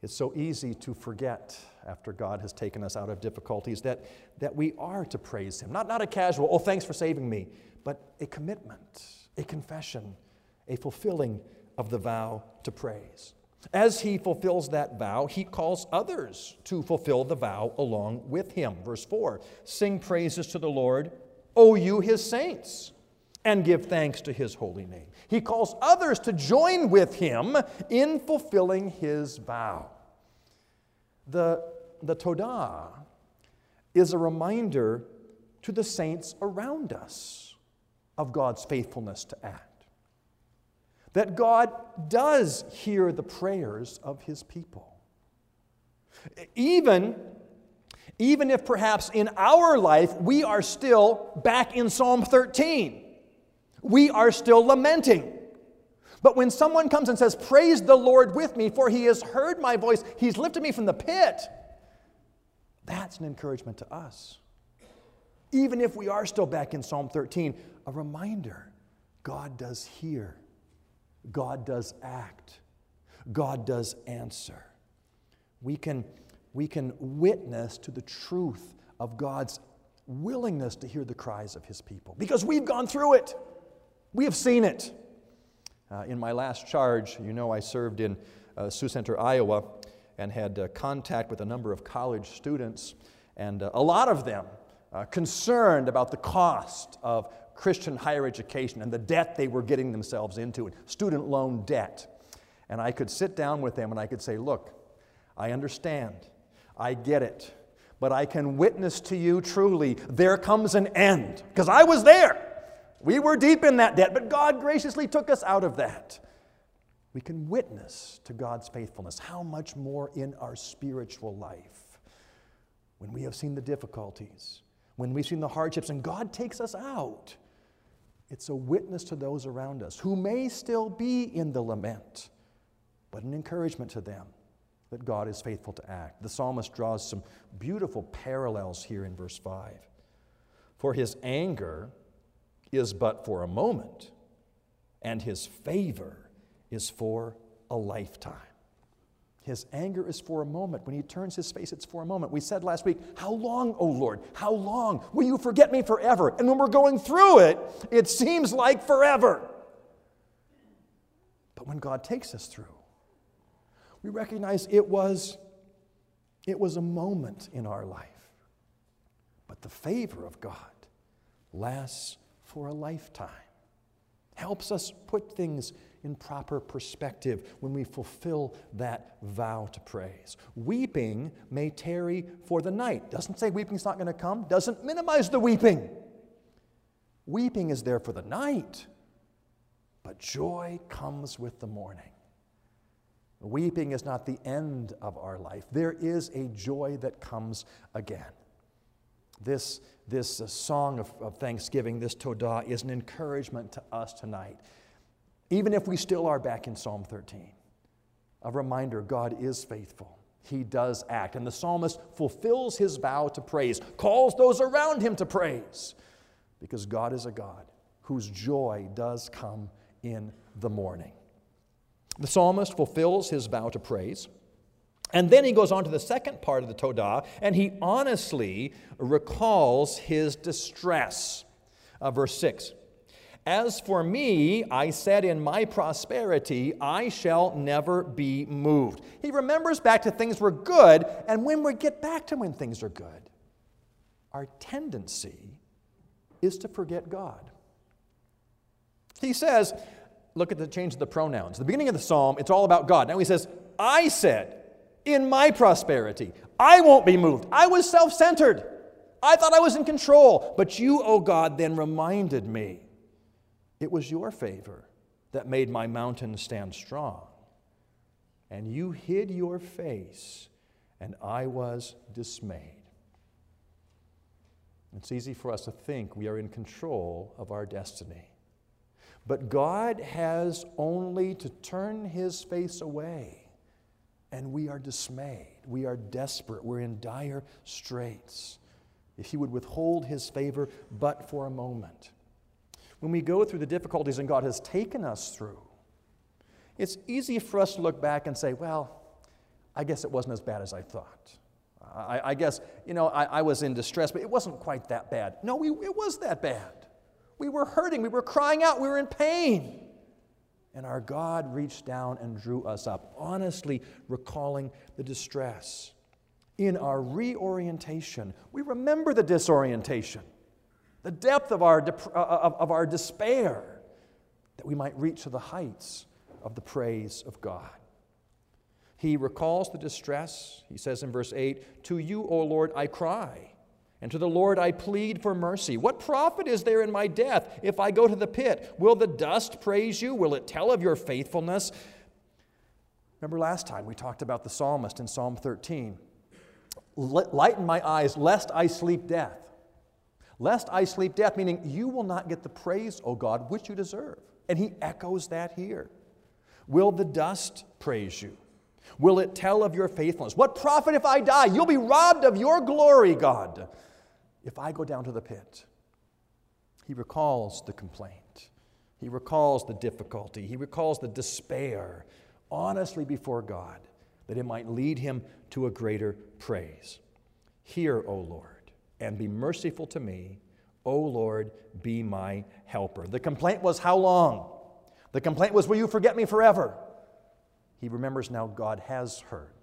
It's 0.01 0.15
so 0.15 0.33
easy 0.35 0.73
to 0.75 0.93
forget 0.93 1.57
after 1.85 2.13
God 2.13 2.39
has 2.41 2.53
taken 2.53 2.83
us 2.83 2.95
out 2.95 3.09
of 3.09 3.19
difficulties 3.19 3.81
that, 3.81 4.05
that 4.39 4.55
we 4.55 4.73
are 4.77 5.03
to 5.05 5.17
praise 5.17 5.59
Him. 5.59 5.71
Not, 5.71 5.88
not 5.88 6.01
a 6.01 6.07
casual, 6.07 6.47
oh, 6.51 6.59
thanks 6.59 6.85
for 6.85 6.93
saving 6.93 7.29
me, 7.29 7.47
but 7.83 8.13
a 8.21 8.25
commitment, 8.25 9.03
a 9.38 9.43
confession, 9.43 10.15
a 10.67 10.77
fulfilling 10.77 11.41
of 11.77 11.89
the 11.89 11.97
vow 11.97 12.43
to 12.63 12.71
praise. 12.71 13.33
As 13.73 13.99
he 13.99 14.17
fulfills 14.17 14.69
that 14.69 14.97
vow, 14.97 15.25
he 15.25 15.43
calls 15.43 15.85
others 15.91 16.55
to 16.63 16.81
fulfill 16.81 17.25
the 17.25 17.35
vow 17.35 17.73
along 17.77 18.29
with 18.29 18.53
him. 18.53 18.75
Verse 18.85 19.03
4 19.03 19.41
Sing 19.65 19.99
praises 19.99 20.47
to 20.47 20.59
the 20.59 20.69
Lord, 20.69 21.11
O 21.57 21.75
you 21.75 21.99
his 21.99 22.23
saints, 22.27 22.93
and 23.46 23.63
give 23.63 23.86
thanks 23.86 24.22
to 24.22 24.34
his 24.34 24.53
holy 24.53 24.86
name. 24.86 25.08
He 25.27 25.41
calls 25.41 25.75
others 25.81 26.19
to 26.19 26.34
join 26.34 26.89
with 26.89 27.15
him 27.15 27.58
in 27.89 28.19
fulfilling 28.19 28.89
his 28.89 29.38
vow. 29.38 29.89
The, 31.27 31.63
the 32.03 32.15
Todah 32.15 32.89
is 33.93 34.13
a 34.13 34.17
reminder 34.17 35.03
to 35.62 35.72
the 35.72 35.84
saints 35.84 36.36
around 36.41 36.93
us 36.93 37.55
of 38.17 38.34
God's 38.34 38.65
faithfulness 38.65 39.24
to 39.25 39.46
act. 39.46 39.86
That 41.13 41.36
God 41.36 41.72
does 42.10 42.65
hear 42.72 43.12
the 43.12 43.24
prayers 43.24 44.00
of 44.03 44.22
his 44.22 44.43
people. 44.43 44.96
Even, 46.55 47.15
even 48.19 48.51
if 48.51 48.65
perhaps 48.65 49.10
in 49.13 49.29
our 49.38 49.77
life 49.77 50.13
we 50.17 50.43
are 50.43 50.62
still 50.62 51.31
back 51.43 51.75
in 51.75 51.89
Psalm 51.89 52.24
13 52.24 53.05
we 53.81 54.09
are 54.09 54.31
still 54.31 54.65
lamenting. 54.65 55.33
But 56.21 56.36
when 56.36 56.51
someone 56.51 56.89
comes 56.89 57.09
and 57.09 57.17
says, 57.17 57.36
Praise 57.36 57.81
the 57.81 57.95
Lord 57.95 58.36
with 58.36 58.57
me, 58.57 58.69
for 58.69 58.89
he 58.89 59.05
has 59.05 59.21
heard 59.21 59.59
my 59.59 59.77
voice, 59.77 60.03
he's 60.17 60.38
lifted 60.38 60.63
me 60.63 60.71
from 60.71 60.86
the 60.86 60.93
pit, 60.93 61.41
that's 62.86 63.19
an 63.19 63.25
encouragement 63.25 63.77
to 63.77 63.93
us. 63.93 64.39
Even 65.51 65.81
if 65.81 65.95
we 65.95 66.07
are 66.07 66.25
still 66.25 66.45
back 66.45 66.74
in 66.74 66.83
Psalm 66.83 67.09
13, 67.09 67.55
a 67.88 67.91
reminder 67.91 68.71
God 69.24 69.57
does 69.57 69.86
hear, 69.86 70.38
God 71.31 71.65
does 71.65 71.93
act, 72.03 72.59
God 73.31 73.65
does 73.65 73.95
answer. 74.07 74.65
We 75.62 75.77
can, 75.77 76.05
we 76.53 76.67
can 76.67 76.93
witness 77.00 77.77
to 77.79 77.91
the 77.91 78.01
truth 78.01 78.74
of 79.00 79.17
God's 79.17 79.59
willingness 80.07 80.75
to 80.77 80.88
hear 80.88 81.03
the 81.03 81.13
cries 81.13 81.55
of 81.55 81.63
his 81.65 81.81
people 81.81 82.15
because 82.17 82.43
we've 82.43 82.65
gone 82.65 82.88
through 82.88 83.13
it. 83.13 83.36
We 84.11 84.23
have 84.23 84.35
seen 84.35 84.63
it. 84.63 84.91
Uh, 85.91 86.03
in 86.07 86.19
my 86.19 86.31
last 86.31 86.67
charge, 86.67 87.17
you 87.19 87.31
know, 87.31 87.51
I 87.51 87.59
served 87.59 87.99
in 87.99 88.17
uh, 88.57 88.69
Sioux 88.69 88.87
Center, 88.87 89.19
Iowa, 89.19 89.63
and 90.17 90.31
had 90.31 90.57
uh, 90.57 90.67
contact 90.69 91.29
with 91.29 91.41
a 91.41 91.45
number 91.45 91.71
of 91.71 91.83
college 91.83 92.29
students, 92.29 92.95
and 93.37 93.61
uh, 93.61 93.69
a 93.73 93.81
lot 93.81 94.09
of 94.09 94.25
them 94.25 94.45
uh, 94.93 95.05
concerned 95.05 95.87
about 95.87 96.09
the 96.09 96.17
cost 96.17 96.97
of 97.03 97.31
Christian 97.53 97.95
higher 97.95 98.25
education 98.25 98.81
and 98.81 98.91
the 98.91 98.97
debt 98.97 99.35
they 99.35 99.47
were 99.47 99.61
getting 99.61 99.91
themselves 99.91 100.39
into, 100.39 100.71
student 100.87 101.27
loan 101.27 101.63
debt. 101.65 102.23
And 102.67 102.81
I 102.81 102.91
could 102.91 103.11
sit 103.11 103.35
down 103.35 103.61
with 103.61 103.75
them 103.75 103.91
and 103.91 103.99
I 103.99 104.07
could 104.07 104.21
say, 104.21 104.37
Look, 104.37 104.73
I 105.37 105.51
understand, 105.51 106.15
I 106.77 106.95
get 106.95 107.21
it, 107.21 107.53
but 107.99 108.11
I 108.11 108.25
can 108.25 108.57
witness 108.57 109.01
to 109.01 109.15
you 109.15 109.39
truly 109.41 109.97
there 110.09 110.37
comes 110.37 110.73
an 110.73 110.87
end, 110.87 111.43
because 111.49 111.69
I 111.69 111.83
was 111.83 112.03
there. 112.03 112.49
We 113.01 113.20
were 113.20 113.38
deep 113.38 113.63
in 113.63 113.77
that 113.77 113.96
debt, 113.96 114.13
but 114.13 114.29
God 114.29 114.60
graciously 114.60 115.08
took 115.08 115.29
us 115.29 115.44
out 115.44 115.63
of 115.63 115.77
that. 115.77 116.20
We 117.13 117.22
can 117.22 117.50
witness 117.50 118.20
to 118.25 118.34
God's 118.34 118.68
faithfulness. 118.68 119.18
How 119.18 119.41
much 119.41 119.75
more 119.75 120.12
in 120.15 120.34
our 120.36 120.56
spiritual 120.56 121.36
life 121.38 121.89
when 123.00 123.12
we 123.12 123.24
have 123.24 123.34
seen 123.34 123.56
the 123.56 123.62
difficulties, 123.62 124.62
when 124.98 125.13
we've 125.13 125.25
seen 125.25 125.39
the 125.39 125.48
hardships, 125.48 125.89
and 125.89 126.03
God 126.03 126.32
takes 126.32 126.62
us 126.62 126.75
out. 126.75 127.36
It's 128.29 128.50
a 128.50 128.56
witness 128.56 129.03
to 129.06 129.15
those 129.15 129.46
around 129.46 129.82
us 129.82 129.98
who 129.98 130.15
may 130.15 130.50
still 130.50 130.89
be 130.89 131.24
in 131.24 131.51
the 131.51 131.62
lament, 131.62 132.29
but 133.10 133.24
an 133.24 133.34
encouragement 133.34 133.89
to 133.91 134.01
them 134.01 134.27
that 134.91 135.06
God 135.06 135.27
is 135.27 135.41
faithful 135.41 135.74
to 135.74 135.89
act. 135.89 136.22
The 136.22 136.29
psalmist 136.29 136.74
draws 136.74 137.08
some 137.08 137.24
beautiful 137.58 138.03
parallels 138.03 138.84
here 138.84 139.06
in 139.06 139.15
verse 139.15 139.38
5. 139.38 139.74
For 140.77 140.94
his 140.94 141.15
anger 141.24 141.89
is 142.71 142.93
but 142.93 143.25
for 143.25 143.43
a 143.43 143.47
moment, 143.47 144.11
and 145.01 145.21
his 145.21 145.45
favor 145.45 146.29
is 146.69 146.89
for 146.89 147.35
a 147.71 147.75
lifetime. 147.75 148.35
His 149.41 149.65
anger 149.73 150.07
is 150.07 150.19
for 150.19 150.43
a 150.43 150.45
moment. 150.45 150.85
When 150.85 150.95
he 150.95 151.01
turns 151.01 151.35
his 151.35 151.51
face, 151.51 151.71
it's 151.71 151.85
for 151.85 152.03
a 152.03 152.05
moment. 152.05 152.31
We 152.31 152.39
said 152.39 152.63
last 152.63 152.85
week, 152.85 152.99
How 153.17 153.31
long, 153.31 153.73
O 153.79 153.85
Lord? 153.85 154.19
How 154.33 154.51
long? 154.51 155.03
Will 155.11 155.25
you 155.25 155.39
forget 155.39 155.71
me 155.71 155.81
forever? 155.81 156.35
And 156.38 156.47
when 156.47 156.59
we're 156.59 156.67
going 156.67 156.99
through 156.99 157.39
it, 157.39 157.57
it 157.89 158.07
seems 158.07 158.53
like 158.53 158.85
forever. 158.85 159.49
But 161.55 161.67
when 161.67 161.79
God 161.79 162.03
takes 162.03 162.35
us 162.35 162.45
through, 162.45 162.65
we 164.03 164.11
recognize 164.11 164.67
it 164.69 164.88
was, 164.88 165.38
it 166.45 166.59
was 166.59 166.77
a 166.77 166.81
moment 166.81 167.49
in 167.51 167.65
our 167.65 167.85
life. 167.85 168.07
But 169.47 169.61
the 169.61 169.69
favor 169.69 170.25
of 170.25 170.39
God 170.39 170.55
lasts 171.53 172.17
for 172.50 172.68
a 172.68 172.74
lifetime. 172.74 173.29
Helps 174.36 174.72
us 174.72 174.91
put 175.08 175.36
things 175.36 175.74
in 176.03 176.15
proper 176.15 176.60
perspective 176.60 177.53
when 177.60 177.74
we 177.74 177.84
fulfill 177.84 178.56
that 178.74 179.18
vow 179.22 179.70
to 179.72 179.79
praise. 179.82 180.38
Weeping 180.56 181.32
may 181.51 181.70
tarry 181.70 182.25
for 182.46 182.62
the 182.62 182.72
night. 182.72 183.12
Doesn't 183.12 183.38
say 183.38 183.51
weeping's 183.51 183.86
not 183.86 183.96
going 183.96 184.08
to 184.08 184.13
come, 184.13 184.46
doesn't 184.50 184.84
minimize 184.84 185.29
the 185.29 185.39
weeping. 185.39 185.89
Weeping 187.25 187.70
is 187.70 187.84
there 187.84 188.00
for 188.00 188.13
the 188.13 188.24
night, 188.24 188.88
but 190.01 190.18
joy 190.18 190.79
comes 190.89 191.38
with 191.38 191.60
the 191.60 191.68
morning. 191.68 192.10
Weeping 193.41 193.91
is 193.91 194.03
not 194.03 194.25
the 194.25 194.39
end 194.44 194.94
of 195.01 195.18
our 195.18 195.38
life. 195.38 195.65
There 195.72 195.96
is 196.01 196.29
a 196.29 196.46
joy 196.56 196.98
that 197.01 197.22
comes 197.22 197.65
again. 197.94 198.25
This, 199.41 199.81
this 200.08 200.41
uh, 200.41 200.48
song 200.48 201.00
of, 201.00 201.13
of 201.22 201.38
thanksgiving, 201.38 202.00
this 202.00 202.15
Todah, 202.15 202.67
is 202.67 202.84
an 202.84 202.89
encouragement 202.89 203.72
to 203.74 203.84
us 203.91 204.13
tonight. 204.13 204.60
Even 205.50 205.74
if 205.74 205.88
we 205.88 205.98
still 205.98 206.27
are 206.27 206.39
back 206.39 206.67
in 206.67 206.75
Psalm 206.75 207.03
13, 207.03 207.51
a 208.43 208.51
reminder 208.51 209.01
God 209.01 209.41
is 209.41 209.63
faithful. 209.63 210.19
He 210.43 210.63
does 210.63 211.03
act. 211.10 211.36
And 211.36 211.46
the 211.46 211.51
psalmist 211.51 212.00
fulfills 212.15 212.77
his 212.77 212.98
vow 212.98 213.27
to 213.29 213.41
praise, 213.41 213.81
calls 213.98 214.36
those 214.38 214.62
around 214.62 215.01
him 215.01 215.15
to 215.17 215.25
praise, 215.25 215.96
because 216.60 216.86
God 216.86 217.13
is 217.13 217.25
a 217.25 217.31
God 217.31 217.65
whose 218.01 218.29
joy 218.29 218.88
does 218.93 219.29
come 219.29 219.69
in 220.03 220.31
the 220.55 220.69
morning. 220.69 221.12
The 222.19 222.27
psalmist 222.27 222.75
fulfills 222.75 223.29
his 223.29 223.46
vow 223.46 223.69
to 223.69 223.79
praise. 223.79 224.27
And 225.11 225.29
then 225.29 225.43
he 225.43 225.51
goes 225.51 225.71
on 225.71 225.83
to 225.85 225.89
the 225.89 225.99
second 225.99 226.41
part 226.41 226.63
of 226.63 226.69
the 226.69 226.75
Todah, 226.75 227.25
and 227.41 227.55
he 227.55 227.71
honestly 227.81 228.73
recalls 228.97 229.97
his 229.97 230.35
distress. 230.35 231.45
Uh, 231.99 232.11
verse 232.11 232.37
6 232.37 232.73
As 233.45 233.79
for 233.79 234.03
me, 234.03 234.63
I 234.65 234.91
said 234.91 235.25
in 235.25 235.41
my 235.41 235.65
prosperity, 235.65 236.73
I 236.79 237.09
shall 237.09 237.55
never 237.55 238.03
be 238.03 238.45
moved. 238.45 239.01
He 239.21 239.31
remembers 239.31 239.79
back 239.79 240.03
to 240.03 240.11
things 240.11 240.39
were 240.39 240.51
good, 240.51 241.05
and 241.27 241.43
when 241.43 241.63
we 241.63 241.73
get 241.73 242.01
back 242.01 242.27
to 242.27 242.35
when 242.37 242.53
things 242.53 242.83
are 242.83 242.89
good, 242.89 243.29
our 244.31 244.47
tendency 244.59 245.59
is 246.41 246.59
to 246.59 246.67
forget 246.67 247.09
God. 247.09 247.49
He 249.19 249.33
says, 249.33 249.73
look 250.35 250.51
at 250.51 250.57
the 250.57 250.67
change 250.67 250.93
of 250.93 250.99
the 250.99 251.07
pronouns. 251.07 251.57
the 251.57 251.65
beginning 251.65 251.89
of 251.89 251.95
the 251.95 251.99
psalm, 251.99 252.37
it's 252.39 252.51
all 252.51 252.63
about 252.63 252.87
God. 252.87 253.07
Now 253.07 253.17
he 253.17 253.25
says, 253.25 253.47
I 253.77 254.07
said, 254.07 254.58
in 255.13 255.29
my 255.29 255.51
prosperity. 255.51 256.31
I 256.59 256.81
won't 256.81 257.05
be 257.05 257.17
moved. 257.17 257.47
I 257.51 257.67
was 257.67 257.89
self 257.89 258.13
centered. 258.13 258.63
I 259.21 259.35
thought 259.35 259.53
I 259.53 259.59
was 259.59 259.75
in 259.75 259.85
control. 259.85 260.53
But 260.57 260.79
you, 260.79 261.01
O 261.01 261.15
oh 261.15 261.19
God, 261.19 261.57
then 261.57 261.75
reminded 261.75 262.45
me 262.45 262.81
it 263.79 263.91
was 263.91 264.09
your 264.09 264.31
favor 264.31 264.87
that 265.31 265.47
made 265.47 265.69
my 265.69 265.87
mountain 265.87 266.37
stand 266.37 266.73
strong. 266.73 267.27
And 268.51 268.71
you 268.71 268.91
hid 268.91 269.29
your 269.29 269.59
face, 269.59 270.49
and 270.99 271.15
I 271.21 271.47
was 271.47 271.95
dismayed. 272.13 272.83
It's 274.95 275.11
easy 275.11 275.35
for 275.35 275.51
us 275.51 275.65
to 275.65 275.71
think 275.71 276.15
we 276.15 276.27
are 276.27 276.39
in 276.39 276.49
control 276.49 277.35
of 277.37 277.51
our 277.51 277.65
destiny. 277.65 278.31
But 279.27 279.49
God 279.49 279.99
has 280.01 280.65
only 280.77 281.35
to 281.35 281.49
turn 281.49 282.05
his 282.05 282.43
face 282.43 282.81
away 282.81 283.49
and 284.31 284.51
we 284.51 284.69
are 284.69 284.79
dismayed. 284.79 285.57
We 285.67 285.86
are 285.86 285.95
desperate. 285.95 286.63
We're 286.63 286.81
in 286.81 287.00
dire 287.00 287.43
straits. 287.63 288.59
If 289.17 289.27
He 289.27 289.38
would 289.38 289.51
withhold 289.51 290.05
His 290.05 290.29
favor 290.29 290.69
but 290.91 291.29
for 291.29 291.45
a 291.45 291.50
moment. 291.50 292.12
When 293.00 293.12
we 293.12 293.21
go 293.21 293.43
through 293.43 293.59
the 293.59 293.65
difficulties 293.65 294.19
and 294.19 294.27
God 294.27 294.43
has 294.43 294.59
taken 294.59 295.03
us 295.03 295.36
through, 295.36 295.59
it's 296.77 296.98
easy 297.07 297.39
for 297.39 297.59
us 297.59 297.75
to 297.75 297.81
look 297.81 298.01
back 298.01 298.27
and 298.27 298.38
say, 298.38 298.53
well, 298.53 299.01
I 299.75 299.83
guess 299.83 300.03
it 300.03 300.12
wasn't 300.12 300.33
as 300.33 300.41
bad 300.41 300.62
as 300.62 300.74
I 300.74 300.81
thought. 300.81 301.31
I, 301.95 302.21
I 302.24 302.33
guess, 302.36 302.62
you 302.86 302.93
know, 302.93 303.07
I, 303.07 303.24
I, 303.25 303.41
was 303.41 303.63
in 303.63 303.74
distress, 303.74 304.12
but 304.12 304.21
it 304.21 304.29
wasn't 304.29 304.59
quite 304.59 304.89
that 304.89 305.09
bad. 305.09 305.38
No, 305.43 305.55
we, 305.55 305.69
it 305.69 305.95
was 305.95 306.19
that 306.19 306.41
bad. 306.41 306.86
We 307.38 307.50
were 307.50 307.65
hurting. 307.65 308.01
We 308.01 308.09
were 308.09 308.21
crying 308.21 308.63
out. 308.63 308.79
We 308.79 308.88
were 308.88 309.00
in 309.00 309.07
pain. 309.07 309.88
And 310.73 310.85
our 310.85 311.01
God 311.01 311.53
reached 311.53 311.85
down 311.85 312.17
and 312.21 312.39
drew 312.39 312.63
us 312.63 312.88
up, 312.88 313.13
honestly 313.17 313.81
recalling 314.07 314.71
the 314.97 315.03
distress. 315.03 315.91
In 316.57 316.77
our 316.77 317.01
reorientation, 317.01 318.33
we 318.51 318.61
remember 318.61 319.13
the 319.13 319.23
disorientation, 319.23 320.21
the 321.03 321.11
depth 321.11 321.51
of 321.51 321.63
our, 321.63 321.81
dep- 321.81 322.15
uh, 322.15 322.19
of, 322.19 322.53
of 322.55 322.71
our 322.71 322.85
despair, 322.85 323.81
that 324.57 324.65
we 324.65 324.75
might 324.75 324.97
reach 324.99 325.23
to 325.23 325.29
the 325.29 325.39
heights 325.39 326.05
of 326.43 326.55
the 326.55 326.61
praise 326.61 327.23
of 327.25 327.39
God. 327.41 327.69
He 328.97 329.15
recalls 329.15 329.71
the 329.71 329.77
distress. 329.77 330.63
He 330.67 330.77
says 330.77 331.03
in 331.03 331.11
verse 331.11 331.31
8, 331.33 331.83
To 331.85 331.97
you, 331.97 332.23
O 332.23 332.43
Lord, 332.43 332.73
I 332.75 332.88
cry. 332.88 333.53
And 334.01 334.12
to 334.12 334.18
the 334.18 334.29
Lord 334.29 334.58
I 334.58 334.72
plead 334.72 335.22
for 335.22 335.36
mercy. 335.36 335.75
What 335.75 336.00
profit 336.00 336.48
is 336.48 336.63
there 336.63 336.82
in 336.82 336.91
my 336.91 337.08
death 337.08 337.60
if 337.62 337.79
I 337.79 337.91
go 337.91 338.08
to 338.08 338.15
the 338.15 338.27
pit? 338.27 338.74
Will 338.77 338.96
the 338.96 339.08
dust 339.08 339.60
praise 339.60 340.01
you? 340.01 340.15
Will 340.15 340.36
it 340.36 340.48
tell 340.48 340.72
of 340.72 340.82
your 340.82 340.96
faithfulness? 340.96 341.72
Remember 343.20 343.38
last 343.38 343.68
time 343.68 343.86
we 343.86 343.96
talked 343.96 344.22
about 344.22 344.44
the 344.44 344.50
psalmist 344.50 345.01
in 345.01 345.08
Psalm 345.08 345.36
13. 345.36 345.98
Lighten 346.96 347.65
my 347.65 347.86
eyes, 347.86 348.15
lest 348.15 348.51
I 348.53 348.68
sleep 348.68 349.06
death. 349.06 349.38
Lest 350.39 350.70
I 350.72 350.86
sleep 350.86 351.15
death, 351.15 351.36
meaning 351.36 351.62
you 351.65 351.89
will 351.89 352.03
not 352.03 352.29
get 352.29 352.44
the 352.44 352.50
praise, 352.50 353.01
O 353.03 353.15
God, 353.15 353.50
which 353.50 353.68
you 353.68 353.75
deserve. 353.75 354.20
And 354.48 354.58
he 354.58 354.72
echoes 354.82 355.27
that 355.27 355.53
here. 355.53 355.89
Will 356.68 356.94
the 356.94 357.03
dust 357.03 357.65
praise 357.79 358.22
you? 358.22 358.38
Will 358.98 359.20
it 359.20 359.36
tell 359.36 359.63
of 359.63 359.75
your 359.75 359.89
faithfulness? 359.89 360.38
What 360.38 360.56
profit 360.56 360.96
if 360.96 361.06
I 361.06 361.20
die? 361.20 361.46
You'll 361.46 361.65
be 361.65 361.77
robbed 361.77 362.24
of 362.24 362.38
your 362.38 362.62
glory, 362.62 363.15
God 363.15 363.68
if 364.43 364.58
I 364.58 364.72
go 364.72 364.84
down 364.84 365.03
to 365.03 365.12
the 365.12 365.22
pit, 365.22 365.65
he 366.86 366.93
recalls 366.93 367.63
the 367.65 367.74
complaint. 367.74 368.50
He 369.00 369.10
recalls 369.10 369.65
the 369.65 369.74
difficulty. 369.75 370.46
He 370.48 370.55
recalls 370.55 371.00
the 371.00 371.08
despair 371.08 372.05
honestly 372.51 373.05
before 373.05 373.41
God 373.41 373.79
that 374.27 374.38
it 374.38 374.46
might 374.46 374.69
lead 374.69 375.00
him 375.00 375.22
to 375.51 375.67
a 375.67 375.72
greater 375.72 376.13
praise. 376.39 377.00
Hear, 377.63 378.03
O 378.08 378.15
Lord, 378.15 378.72
and 379.00 379.17
be 379.17 379.27
merciful 379.27 379.86
to 379.88 380.00
me. 380.00 380.39
O 380.86 380.98
Lord, 380.98 381.51
be 381.81 382.03
my 382.03 382.43
helper. 382.65 383.08
The 383.08 383.19
complaint 383.19 383.62
was 383.62 383.79
how 383.79 383.98
long? 383.98 384.51
The 385.12 385.22
complaint 385.22 385.53
was, 385.53 385.67
Will 385.67 385.77
you 385.77 385.88
forget 385.88 386.15
me 386.15 386.25
forever? 386.25 386.75
He 387.79 387.88
remembers 387.89 388.29
now 388.29 388.48
God 388.48 388.79
has 388.88 389.19
heard. 389.19 389.58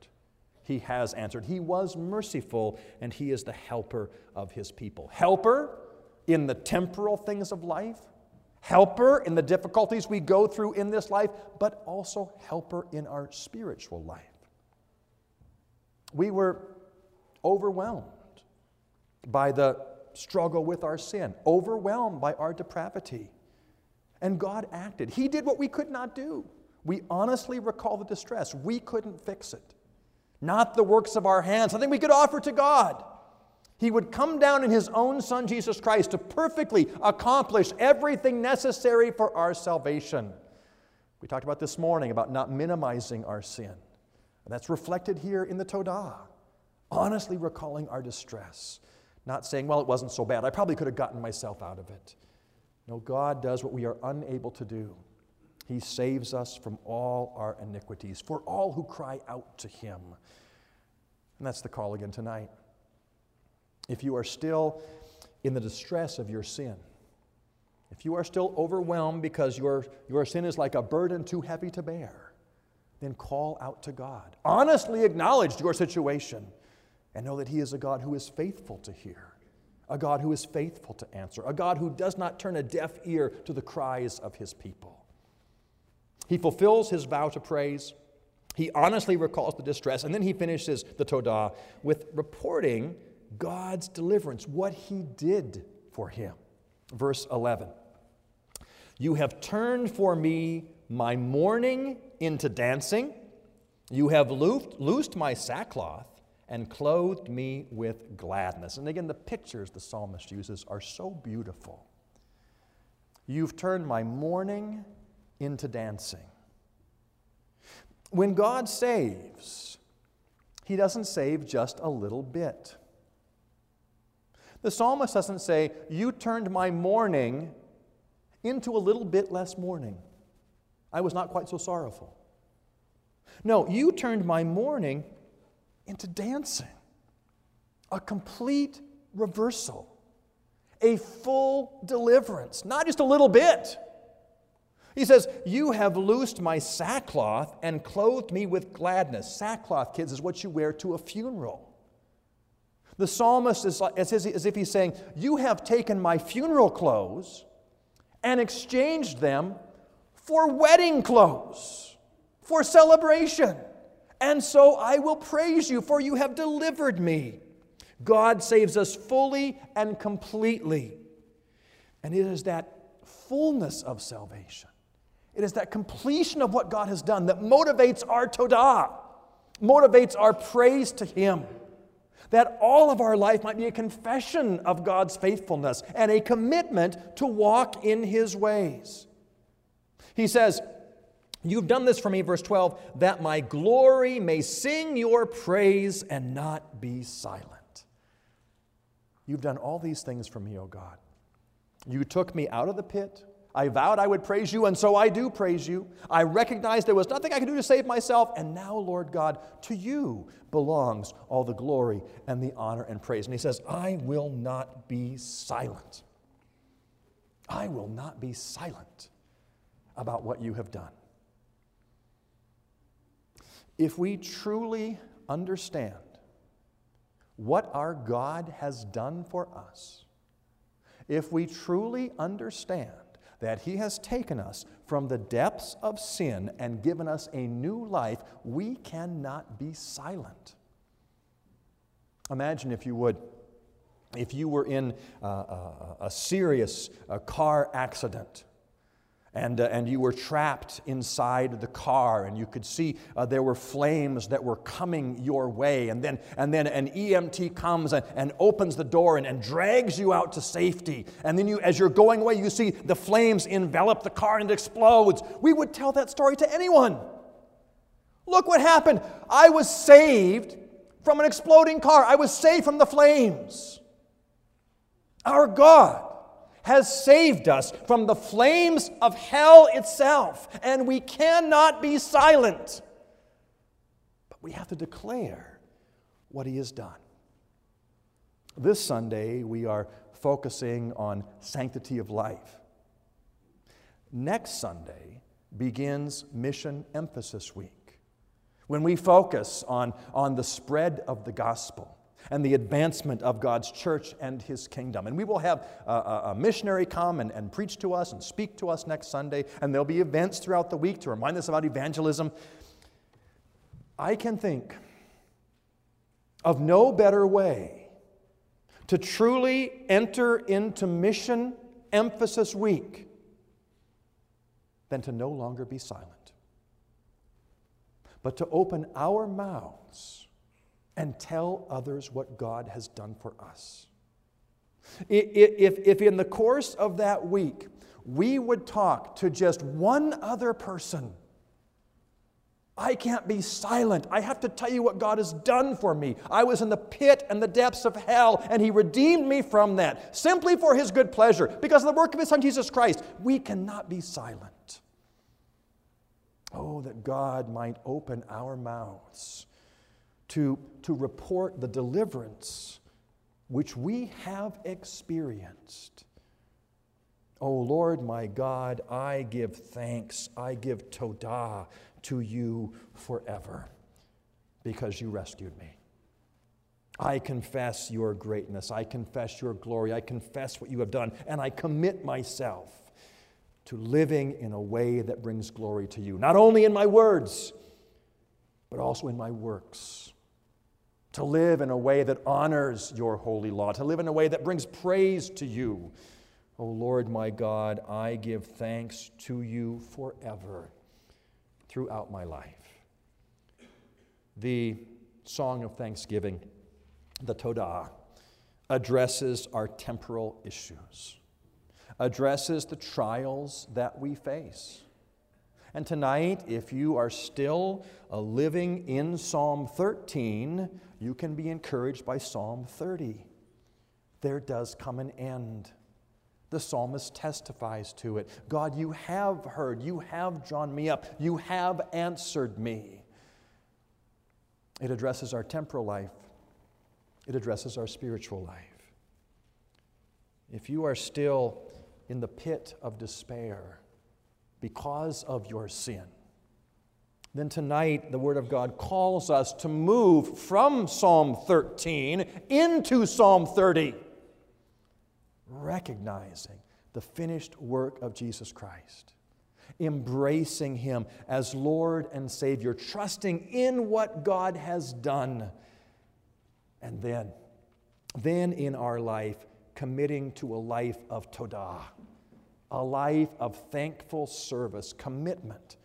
He 0.66 0.80
has 0.80 1.14
answered. 1.14 1.44
He 1.44 1.60
was 1.60 1.96
merciful, 1.96 2.80
and 3.00 3.14
He 3.14 3.30
is 3.30 3.44
the 3.44 3.52
helper 3.52 4.10
of 4.34 4.50
His 4.50 4.72
people. 4.72 5.08
Helper 5.12 5.78
in 6.26 6.48
the 6.48 6.54
temporal 6.54 7.16
things 7.16 7.52
of 7.52 7.62
life, 7.62 8.00
helper 8.60 9.18
in 9.18 9.36
the 9.36 9.42
difficulties 9.42 10.08
we 10.08 10.18
go 10.18 10.48
through 10.48 10.72
in 10.72 10.90
this 10.90 11.08
life, 11.08 11.30
but 11.60 11.84
also 11.86 12.32
helper 12.48 12.88
in 12.90 13.06
our 13.06 13.30
spiritual 13.30 14.02
life. 14.02 14.24
We 16.12 16.32
were 16.32 16.76
overwhelmed 17.44 18.10
by 19.28 19.52
the 19.52 19.78
struggle 20.14 20.64
with 20.64 20.82
our 20.82 20.98
sin, 20.98 21.32
overwhelmed 21.46 22.20
by 22.20 22.32
our 22.32 22.52
depravity. 22.52 23.30
And 24.20 24.40
God 24.40 24.66
acted. 24.72 25.10
He 25.10 25.28
did 25.28 25.44
what 25.44 25.60
we 25.60 25.68
could 25.68 25.90
not 25.90 26.16
do. 26.16 26.44
We 26.84 27.02
honestly 27.08 27.60
recall 27.60 27.96
the 27.98 28.04
distress. 28.04 28.52
We 28.52 28.80
couldn't 28.80 29.24
fix 29.24 29.52
it. 29.52 29.75
Not 30.46 30.74
the 30.74 30.84
works 30.84 31.16
of 31.16 31.26
our 31.26 31.42
hands, 31.42 31.72
something 31.72 31.90
we 31.90 31.98
could 31.98 32.12
offer 32.12 32.38
to 32.38 32.52
God. 32.52 33.02
He 33.78 33.90
would 33.90 34.12
come 34.12 34.38
down 34.38 34.62
in 34.62 34.70
His 34.70 34.88
own 34.90 35.20
Son, 35.20 35.48
Jesus 35.48 35.80
Christ, 35.80 36.12
to 36.12 36.18
perfectly 36.18 36.86
accomplish 37.02 37.72
everything 37.80 38.40
necessary 38.40 39.10
for 39.10 39.36
our 39.36 39.54
salvation. 39.54 40.32
We 41.20 41.26
talked 41.26 41.42
about 41.42 41.58
this 41.58 41.78
morning 41.78 42.12
about 42.12 42.30
not 42.30 42.50
minimizing 42.50 43.24
our 43.24 43.42
sin. 43.42 43.72
And 44.44 44.52
that's 44.52 44.70
reflected 44.70 45.18
here 45.18 45.42
in 45.42 45.58
the 45.58 45.64
Todah. 45.64 46.14
Honestly 46.92 47.36
recalling 47.36 47.88
our 47.88 48.00
distress, 48.00 48.78
not 49.26 49.44
saying, 49.44 49.66
well, 49.66 49.80
it 49.80 49.88
wasn't 49.88 50.12
so 50.12 50.24
bad. 50.24 50.44
I 50.44 50.50
probably 50.50 50.76
could 50.76 50.86
have 50.86 50.94
gotten 50.94 51.20
myself 51.20 51.60
out 51.60 51.80
of 51.80 51.90
it. 51.90 52.14
No, 52.86 52.98
God 52.98 53.42
does 53.42 53.64
what 53.64 53.72
we 53.72 53.84
are 53.84 53.96
unable 54.04 54.52
to 54.52 54.64
do. 54.64 54.94
He 55.68 55.80
saves 55.80 56.32
us 56.32 56.56
from 56.56 56.78
all 56.84 57.32
our 57.36 57.56
iniquities, 57.60 58.20
for 58.20 58.40
all 58.40 58.72
who 58.72 58.84
cry 58.84 59.20
out 59.28 59.58
to 59.58 59.68
Him. 59.68 60.00
And 61.38 61.46
that's 61.46 61.60
the 61.60 61.68
call 61.68 61.94
again 61.94 62.10
tonight. 62.10 62.50
If 63.88 64.04
you 64.04 64.16
are 64.16 64.24
still 64.24 64.80
in 65.44 65.54
the 65.54 65.60
distress 65.60 66.18
of 66.18 66.30
your 66.30 66.42
sin, 66.42 66.76
if 67.90 68.04
you 68.04 68.14
are 68.14 68.24
still 68.24 68.54
overwhelmed 68.56 69.22
because 69.22 69.58
your, 69.58 69.86
your 70.08 70.24
sin 70.24 70.44
is 70.44 70.58
like 70.58 70.74
a 70.74 70.82
burden 70.82 71.24
too 71.24 71.40
heavy 71.40 71.70
to 71.70 71.82
bear, 71.82 72.32
then 73.00 73.14
call 73.14 73.58
out 73.60 73.82
to 73.84 73.92
God. 73.92 74.36
Honestly 74.44 75.04
acknowledge 75.04 75.60
your 75.60 75.74
situation 75.74 76.46
and 77.14 77.24
know 77.24 77.36
that 77.36 77.48
He 77.48 77.60
is 77.60 77.72
a 77.72 77.78
God 77.78 78.00
who 78.00 78.14
is 78.14 78.28
faithful 78.28 78.78
to 78.78 78.92
hear, 78.92 79.34
a 79.88 79.98
God 79.98 80.20
who 80.20 80.32
is 80.32 80.44
faithful 80.44 80.94
to 80.94 81.14
answer, 81.14 81.42
a 81.46 81.52
God 81.52 81.78
who 81.78 81.90
does 81.90 82.18
not 82.18 82.38
turn 82.38 82.56
a 82.56 82.62
deaf 82.62 82.92
ear 83.04 83.30
to 83.44 83.52
the 83.52 83.62
cries 83.62 84.18
of 84.20 84.34
His 84.34 84.52
people. 84.52 84.95
He 86.28 86.38
fulfills 86.38 86.90
his 86.90 87.04
vow 87.04 87.28
to 87.28 87.40
praise. 87.40 87.94
He 88.54 88.70
honestly 88.72 89.16
recalls 89.16 89.54
the 89.54 89.62
distress, 89.62 90.04
and 90.04 90.14
then 90.14 90.22
he 90.22 90.32
finishes 90.32 90.84
the 90.96 91.04
Todah 91.04 91.54
with 91.82 92.06
reporting 92.14 92.96
God's 93.38 93.88
deliverance, 93.88 94.46
what 94.48 94.72
he 94.72 95.02
did 95.16 95.64
for 95.92 96.08
him. 96.08 96.34
Verse 96.94 97.26
11 97.30 97.68
You 98.98 99.14
have 99.14 99.40
turned 99.40 99.90
for 99.90 100.16
me 100.16 100.70
my 100.88 101.16
mourning 101.16 101.98
into 102.20 102.48
dancing. 102.48 103.12
You 103.90 104.08
have 104.08 104.30
loosed, 104.30 105.16
my 105.16 105.34
sackcloth 105.34 106.06
and 106.48 106.70
clothed 106.70 107.28
me 107.28 107.66
with 107.70 108.16
gladness. 108.16 108.76
And 108.76 108.88
again, 108.88 109.06
the 109.06 109.14
pictures 109.14 109.70
the 109.70 109.80
psalmist 109.80 110.30
uses 110.30 110.64
are 110.68 110.80
so 110.80 111.10
beautiful. 111.10 111.84
You've 113.26 113.56
turned 113.56 113.86
my 113.86 114.04
mourning 114.04 114.84
into 115.40 115.68
dancing. 115.68 116.20
When 118.10 118.34
God 118.34 118.68
saves, 118.68 119.78
He 120.64 120.76
doesn't 120.76 121.04
save 121.04 121.46
just 121.46 121.78
a 121.80 121.88
little 121.88 122.22
bit. 122.22 122.76
The 124.62 124.70
psalmist 124.70 125.14
doesn't 125.14 125.40
say, 125.40 125.72
You 125.88 126.12
turned 126.12 126.50
my 126.50 126.70
mourning 126.70 127.52
into 128.42 128.76
a 128.76 128.78
little 128.78 129.04
bit 129.04 129.30
less 129.30 129.58
mourning. 129.58 129.98
I 130.92 131.00
was 131.00 131.14
not 131.14 131.30
quite 131.30 131.48
so 131.48 131.58
sorrowful. 131.58 132.16
No, 133.44 133.68
you 133.68 133.92
turned 133.92 134.24
my 134.24 134.44
mourning 134.44 135.04
into 135.86 136.06
dancing. 136.06 136.68
A 137.92 138.00
complete 138.00 138.80
reversal, 139.14 139.96
a 140.80 140.96
full 140.96 141.80
deliverance, 141.84 142.64
not 142.64 142.86
just 142.86 143.00
a 143.00 143.04
little 143.04 143.28
bit. 143.28 143.78
He 144.96 145.04
says, 145.04 145.28
You 145.44 145.70
have 145.72 145.96
loosed 145.96 146.40
my 146.40 146.58
sackcloth 146.58 147.54
and 147.62 147.84
clothed 147.84 148.32
me 148.32 148.46
with 148.46 148.72
gladness. 148.72 149.36
Sackcloth, 149.36 149.94
kids, 149.94 150.10
is 150.10 150.22
what 150.22 150.42
you 150.42 150.50
wear 150.50 150.72
to 150.72 150.94
a 150.94 150.98
funeral. 150.98 151.70
The 152.96 153.06
psalmist 153.06 153.66
is 153.66 153.82
as 153.82 154.46
if 154.46 154.54
he's 154.56 154.70
saying, 154.70 154.94
You 155.14 155.36
have 155.36 155.62
taken 155.62 156.00
my 156.00 156.16
funeral 156.16 156.70
clothes 156.70 157.44
and 158.24 158.40
exchanged 158.40 159.20
them 159.20 159.54
for 160.14 160.50
wedding 160.50 161.02
clothes, 161.02 161.96
for 162.40 162.64
celebration. 162.64 163.54
And 164.18 164.42
so 164.42 164.76
I 164.76 164.96
will 164.96 165.16
praise 165.16 165.68
you, 165.68 165.82
for 165.82 166.00
you 166.00 166.14
have 166.14 166.34
delivered 166.34 166.98
me. 166.98 167.40
God 168.02 168.42
saves 168.42 168.78
us 168.78 168.96
fully 168.96 169.60
and 169.76 169.98
completely. 169.98 170.94
And 172.02 172.14
it 172.14 172.24
is 172.24 172.44
that 172.44 172.72
fullness 173.04 173.82
of 173.82 174.00
salvation 174.00 174.70
it 175.36 175.44
is 175.44 175.52
that 175.52 175.70
completion 175.70 176.40
of 176.40 176.54
what 176.54 176.70
God 176.70 176.88
has 176.88 177.02
done 177.02 177.26
that 177.26 177.40
motivates 177.40 178.02
our 178.08 178.26
Todah, 178.26 178.90
motivates 179.62 180.14
our 180.18 180.32
praise 180.32 180.92
to 180.92 181.04
Him. 181.04 181.44
That 182.30 182.58
all 182.60 182.90
of 182.90 183.00
our 183.00 183.16
life 183.16 183.44
might 183.44 183.56
be 183.56 183.66
a 183.66 183.70
confession 183.70 184.60
of 184.60 184.82
God's 184.82 185.16
faithfulness 185.16 185.82
and 185.94 186.10
a 186.10 186.20
commitment 186.20 187.16
to 187.16 187.26
walk 187.26 187.84
in 187.84 188.02
His 188.02 188.34
ways. 188.34 189.06
He 190.14 190.26
says, 190.26 190.60
You've 191.44 191.68
done 191.68 191.84
this 191.84 192.00
for 192.00 192.10
me, 192.10 192.22
verse 192.22 192.42
12, 192.42 192.80
that 192.96 193.22
my 193.22 193.40
glory 193.40 194.18
may 194.18 194.40
sing 194.40 194.96
your 194.96 195.26
praise 195.26 196.02
and 196.02 196.34
not 196.34 196.80
be 196.80 197.04
silent. 197.04 197.84
You've 199.26 199.42
done 199.42 199.56
all 199.56 199.78
these 199.78 200.02
things 200.02 200.26
for 200.26 200.40
me, 200.40 200.58
O 200.58 200.66
God. 200.66 200.96
You 201.88 202.02
took 202.02 202.34
me 202.34 202.48
out 202.48 202.68
of 202.68 202.74
the 202.74 202.82
pit. 202.82 203.24
I 203.56 203.68
vowed 203.68 203.98
I 203.98 204.06
would 204.06 204.22
praise 204.22 204.52
you, 204.52 204.66
and 204.66 204.76
so 204.76 204.96
I 204.96 205.08
do 205.08 205.30
praise 205.30 205.66
you. 205.66 205.88
I 206.10 206.24
recognize 206.24 206.84
there 206.84 206.94
was 206.94 207.08
nothing 207.08 207.32
I 207.32 207.38
could 207.38 207.48
do 207.48 207.56
to 207.56 207.62
save 207.62 207.86
myself, 207.86 208.32
and 208.36 208.54
now, 208.54 208.76
Lord 208.76 209.10
God, 209.10 209.38
to 209.62 209.74
you 209.74 210.28
belongs 210.50 211.14
all 211.30 211.42
the 211.42 211.54
glory 211.54 212.02
and 212.26 212.42
the 212.42 212.52
honor 212.54 212.82
and 212.82 213.00
praise. 213.00 213.24
And 213.26 213.32
he 213.32 213.38
says, 213.38 213.62
I 213.66 213.98
will 214.02 214.28
not 214.28 214.88
be 214.88 215.16
silent. 215.16 216.02
I 217.48 217.68
will 217.68 217.88
not 217.88 218.20
be 218.20 218.34
silent 218.34 219.08
about 219.96 220.22
what 220.22 220.42
you 220.42 220.52
have 220.52 220.70
done. 220.70 220.92
If 223.78 223.96
we 223.96 224.18
truly 224.18 224.98
understand 225.30 225.94
what 227.36 227.70
our 227.72 227.94
God 227.94 228.52
has 228.58 228.84
done 228.84 229.24
for 229.24 229.48
us, 229.56 230.04
if 231.08 231.32
we 231.32 231.46
truly 231.46 232.10
understand 232.18 232.90
that 233.40 233.60
He 233.62 233.76
has 233.76 233.98
taken 233.98 234.40
us 234.40 234.64
from 234.86 235.08
the 235.08 235.18
depths 235.18 235.76
of 235.82 235.98
sin 235.98 236.50
and 236.58 236.82
given 236.82 237.08
us 237.08 237.28
a 237.32 237.46
new 237.46 237.84
life, 237.84 238.18
we 238.44 238.76
cannot 238.76 239.58
be 239.58 239.72
silent. 239.72 240.54
Imagine, 242.30 242.72
if 242.72 242.86
you 242.86 242.96
would, 242.96 243.16
if 244.16 244.34
you 244.34 244.48
were 244.48 244.64
in 244.64 244.94
a, 245.22 245.26
a, 245.26 245.96
a 246.02 246.10
serious 246.10 246.90
a 247.08 247.18
car 247.20 247.70
accident 247.74 248.44
and, 249.36 249.60
uh, 249.60 249.68
and 249.70 249.86
you 249.86 250.00
were 250.00 250.12
trapped 250.12 250.80
inside 250.86 251.60
the 251.60 251.66
car 251.66 252.24
and 252.24 252.38
you 252.38 252.46
could 252.46 252.64
see 252.64 252.96
uh, 253.16 253.26
there 253.26 253.42
were 253.42 253.54
flames 253.54 254.28
that 254.28 254.42
were 254.42 254.56
coming 254.56 255.22
your 255.22 255.48
way. 255.50 255.90
And 255.90 256.02
then, 256.02 256.18
and 256.38 256.52
then 256.52 256.66
an 256.66 256.88
emt 256.88 257.54
comes 257.54 257.92
and, 257.92 258.04
and 258.16 258.32
opens 258.38 258.76
the 258.76 258.84
door 258.84 259.18
and, 259.18 259.26
and 259.26 259.42
drags 259.42 259.98
you 259.98 260.14
out 260.14 260.32
to 260.32 260.40
safety. 260.40 261.04
And 261.22 261.38
then 261.38 261.46
you 261.46 261.60
as 261.60 261.78
you're 261.78 261.90
going 261.90 262.22
away 262.22 262.34
you 262.34 262.48
see 262.48 262.70
the 262.70 262.96
flames 262.96 263.44
envelop 263.44 264.02
the 264.02 264.10
car 264.10 264.38
and 264.38 264.50
it 264.50 264.54
explodes. 264.54 265.22
We 265.42 265.52
would 265.52 265.74
tell 265.74 265.92
that 265.92 266.08
story 266.08 266.36
to 266.36 266.54
anyone. 266.54 266.98
Look 268.26 268.48
what 268.48 268.62
happened. 268.62 269.02
I 269.28 269.50
was 269.50 269.68
saved 269.68 270.56
from 271.04 271.20
an 271.20 271.26
exploding 271.26 271.80
car. 271.80 272.04
I 272.04 272.16
was 272.16 272.36
saved 272.36 272.64
from 272.64 272.78
the 272.78 272.86
flames. 272.86 273.80
Our 275.26 275.46
god 275.46 276.05
has 276.66 277.04
saved 277.04 277.48
us 277.48 277.72
from 277.86 278.06
the 278.06 278.14
flames 278.16 278.90
of 279.00 279.14
hell 279.14 279.68
itself, 279.72 280.48
and 280.64 280.84
we 280.84 280.98
cannot 280.98 281.80
be 281.80 281.96
silent. 281.96 282.82
But 284.28 284.42
we 284.42 284.50
have 284.50 284.66
to 284.68 284.74
declare 284.74 285.60
what 286.28 286.44
He 286.44 286.56
has 286.56 286.72
done. 286.72 286.98
This 288.58 288.84
Sunday, 288.84 289.44
we 289.44 289.64
are 289.64 289.86
focusing 290.12 290.92
on 290.94 291.22
sanctity 291.38 291.98
of 291.98 292.10
life. 292.10 292.56
Next 294.10 294.60
Sunday, 294.60 295.22
begins 295.56 296.24
Mission 296.32 296.84
Emphasis 296.96 297.54
Week, 297.54 298.00
when 298.66 298.82
we 298.82 298.96
focus 298.96 299.62
on, 299.68 299.94
on 300.12 300.34
the 300.34 300.42
spread 300.42 301.04
of 301.06 301.24
the 301.24 301.32
gospel 301.32 301.95
and 302.30 302.44
the 302.44 302.54
advancement 302.54 303.22
of 303.22 303.40
God's 303.40 303.70
church 303.70 304.14
and 304.20 304.42
His 304.42 304.66
kingdom. 304.68 305.06
And 305.06 305.16
we 305.16 305.24
will 305.24 305.38
have 305.38 305.66
a, 305.86 305.92
a, 305.92 306.34
missionary 306.34 306.86
come 306.86 307.20
and, 307.20 307.30
and 307.30 307.50
preach 307.52 307.78
to 307.78 307.92
us 307.92 308.12
and 308.12 308.22
speak 308.22 308.56
to 308.58 308.68
us 308.68 308.86
next 308.86 309.08
Sunday, 309.08 309.44
and 309.60 309.72
there'll 309.72 309.84
be 309.84 310.00
events 310.00 310.38
throughout 310.38 310.70
the 310.70 310.76
week 310.76 311.00
to 311.00 311.10
remind 311.10 311.36
us 311.36 311.48
about 311.48 311.64
evangelism. 311.64 312.32
I 313.98 314.16
can 314.16 314.36
think 314.36 314.76
of 316.44 316.60
no 316.60 316.92
better 316.92 317.26
way 317.26 317.88
to 318.88 318.98
truly 318.98 319.72
enter 319.88 320.36
into 320.36 320.86
Mission 320.86 321.54
Emphasis 321.92 322.54
Week 322.54 323.08
than 324.88 325.02
to 325.02 325.12
no 325.12 325.28
longer 325.28 325.64
be 325.64 325.78
silent, 325.78 326.32
but 328.22 328.36
to 328.36 328.46
open 328.50 328.86
our 328.94 329.26
mouths 329.26 330.25
and 330.96 331.18
tell 331.18 331.66
others 331.70 332.12
what 332.12 332.38
God 332.38 332.68
has 332.68 332.88
done 332.88 333.14
for 333.20 333.34
us. 333.40 333.86
If, 335.08 335.78
if 335.78 336.00
in 336.00 336.16
the 336.16 336.24
course 336.24 336.74
of 336.74 336.96
that 336.98 337.26
week 337.26 337.66
we 338.04 338.38
would 338.38 338.66
talk 338.66 339.16
to 339.16 339.30
just 339.30 339.62
one 339.62 340.14
other 340.22 340.52
person, 340.52 341.12
I 342.78 342.94
can't 342.94 343.26
be 343.26 343.40
silent. 343.40 344.06
I 344.10 344.20
have 344.20 344.40
to 344.40 344.48
tell 344.48 344.70
you 344.70 344.82
what 344.82 344.98
God 344.98 345.18
has 345.18 345.32
done 345.32 345.76
for 345.76 345.94
me. 345.94 346.16
I 346.30 346.44
was 346.44 346.60
in 346.60 346.68
the 346.68 346.76
pit 346.76 347.24
and 347.30 347.42
the 347.42 347.48
depths 347.48 347.86
of 347.86 347.96
hell, 347.96 348.46
and 348.50 348.60
He 348.60 348.70
redeemed 348.70 349.26
me 349.26 349.40
from 349.42 349.76
that 349.76 350.14
simply 350.16 350.56
for 350.56 350.74
His 350.74 350.90
good 350.90 351.10
pleasure 351.10 351.48
because 351.60 351.82
of 351.82 351.94
the 351.94 351.98
work 351.98 352.12
of 352.14 352.20
His 352.20 352.28
Son 352.28 352.40
Jesus 352.40 352.68
Christ. 352.68 353.02
We 353.20 353.38
cannot 353.38 353.88
be 353.88 354.00
silent. 354.00 354.82
Oh, 356.52 356.82
that 356.82 357.02
God 357.02 357.48
might 357.48 357.76
open 357.84 358.22
our 358.28 358.56
mouths 358.56 359.46
to, 360.28 360.58
to 360.82 360.94
report 360.94 361.60
the 361.60 361.68
deliverance 361.68 362.80
which 363.48 363.76
we 363.76 364.10
have 364.24 364.58
experienced. 364.64 366.04
Oh 367.40 367.52
Lord 367.52 368.02
my 368.02 368.26
God, 368.26 368.80
I 368.90 369.22
give 369.22 369.54
thanks, 369.54 370.28
I 370.36 370.54
give 370.54 370.90
todah 370.90 371.66
to 372.02 372.20
you 372.20 372.74
forever 372.94 373.66
because 374.64 375.00
you 375.00 375.10
rescued 375.10 375.56
me. 375.58 375.76
I 376.98 377.18
confess 377.18 377.90
your 377.90 378.14
greatness. 378.14 378.70
I 378.70 378.84
confess 378.84 379.42
your 379.42 379.54
glory. 379.54 379.92
I 379.92 380.00
confess 380.00 380.60
what 380.60 380.70
you 380.70 380.80
have 380.80 380.90
done. 380.90 381.12
And 381.26 381.40
I 381.40 381.50
commit 381.50 382.04
myself 382.04 382.72
to 383.66 383.76
living 383.76 384.36
in 384.40 384.52
a 384.52 384.60
way 384.60 385.02
that 385.02 385.22
brings 385.22 385.50
glory 385.50 385.88
to 385.88 386.00
you, 386.00 386.18
not 386.18 386.36
only 386.36 386.64
in 386.64 386.72
my 386.72 386.86
words, 386.86 387.52
but 388.70 388.78
also 388.78 389.08
in 389.08 389.16
my 389.16 389.30
works. 389.30 390.12
To 391.16 391.24
live 391.24 391.62
in 391.62 391.70
a 391.70 391.76
way 391.78 392.02
that 392.02 392.18
honors 392.26 392.92
your 392.94 393.16
holy 393.16 393.50
law, 393.50 393.72
to 393.72 393.84
live 393.84 394.00
in 394.00 394.06
a 394.06 394.12
way 394.12 394.28
that 394.28 394.44
brings 394.44 394.66
praise 394.66 395.30
to 395.30 395.46
you. 395.46 395.90
O 396.58 396.64
oh 396.64 396.66
Lord 396.66 397.08
my 397.08 397.30
God, 397.30 397.80
I 397.88 398.16
give 398.16 398.44
thanks 398.44 399.12
to 399.20 399.40
you 399.40 399.80
forever 399.94 400.70
throughout 401.68 402.12
my 402.12 402.24
life. 402.24 402.60
The 404.36 404.76
Song 405.24 405.64
of 405.64 405.74
Thanksgiving, 405.74 406.38
the 407.22 407.34
Todah, 407.34 407.88
addresses 408.68 409.48
our 409.54 409.68
temporal 409.68 410.38
issues, 410.44 411.16
addresses 411.98 412.66
the 412.66 412.76
trials 412.76 413.68
that 413.72 413.98
we 413.98 414.14
face. 414.14 414.82
And 415.72 415.86
tonight, 415.86 416.42
if 416.46 416.74
you 416.74 416.96
are 416.96 417.08
still 417.08 417.86
living 418.10 418.86
in 418.86 419.16
Psalm 419.16 419.66
13, 419.66 420.68
you 420.98 421.14
can 421.14 421.34
be 421.34 421.48
encouraged 421.48 422.04
by 422.04 422.18
Psalm 422.18 422.66
30. 422.68 423.24
There 424.20 424.40
does 424.40 424.74
come 424.78 424.98
an 424.98 425.10
end. 425.12 425.70
The 426.50 426.60
psalmist 426.60 427.14
testifies 427.14 427.92
to 427.94 428.18
it. 428.18 428.28
God, 428.48 428.76
you 428.76 428.92
have 428.92 429.44
heard, 429.44 429.82
you 429.82 429.98
have 429.98 430.46
drawn 430.48 430.74
me 430.74 430.88
up, 430.88 431.06
you 431.18 431.36
have 431.38 431.80
answered 431.92 432.58
me. 432.58 433.02
It 434.80 434.90
addresses 434.90 435.34
our 435.34 435.42
temporal 435.42 435.84
life, 435.84 436.12
it 437.26 437.34
addresses 437.34 437.76
our 437.76 437.86
spiritual 437.86 438.44
life. 438.44 438.76
If 440.52 440.70
you 440.70 440.84
are 440.84 440.94
still 440.94 441.62
in 442.08 442.20
the 442.20 442.28
pit 442.28 442.74
of 442.80 442.98
despair 442.98 443.80
because 444.60 445.24
of 445.24 445.48
your 445.48 445.68
sin, 445.68 446.04
then 447.38 447.48
tonight 447.48 448.12
the 448.12 448.18
Word 448.18 448.36
of 448.36 448.48
God 448.48 448.78
calls 448.78 449.30
us 449.30 449.52
to 449.54 449.68
move 449.68 450.38
from 450.38 450.86
Psalm 450.88 451.36
13 451.46 452.24
into 452.48 453.06
Psalm 453.06 453.46
30 453.46 453.94
recognizing 455.48 456.58
the 456.92 457.00
finished 457.00 457.60
work 457.60 458.00
of 458.02 458.14
Jesus 458.14 458.52
Christ, 458.52 459.12
embracing 459.80 460.76
Him 460.76 461.06
as 461.28 461.54
Lord 461.54 462.08
and 462.12 462.30
Savior, 462.30 462.74
trusting 462.74 463.48
in 463.50 463.88
what 463.88 464.24
God 464.24 464.56
has 464.56 464.92
done, 464.92 465.50
and 466.82 467.02
then, 467.02 467.32
then 468.18 468.52
in 468.52 468.74
our 468.74 468.98
life, 468.98 469.36
committing 469.74 470.32
to 470.32 470.54
a 470.54 470.56
life 470.56 470.98
of 471.10 471.30
Todah, 471.30 471.82
a 472.70 472.82
life 472.82 473.28
of 473.38 473.56
thankful 473.70 474.26
service, 474.26 474.92
commitment 474.92 475.76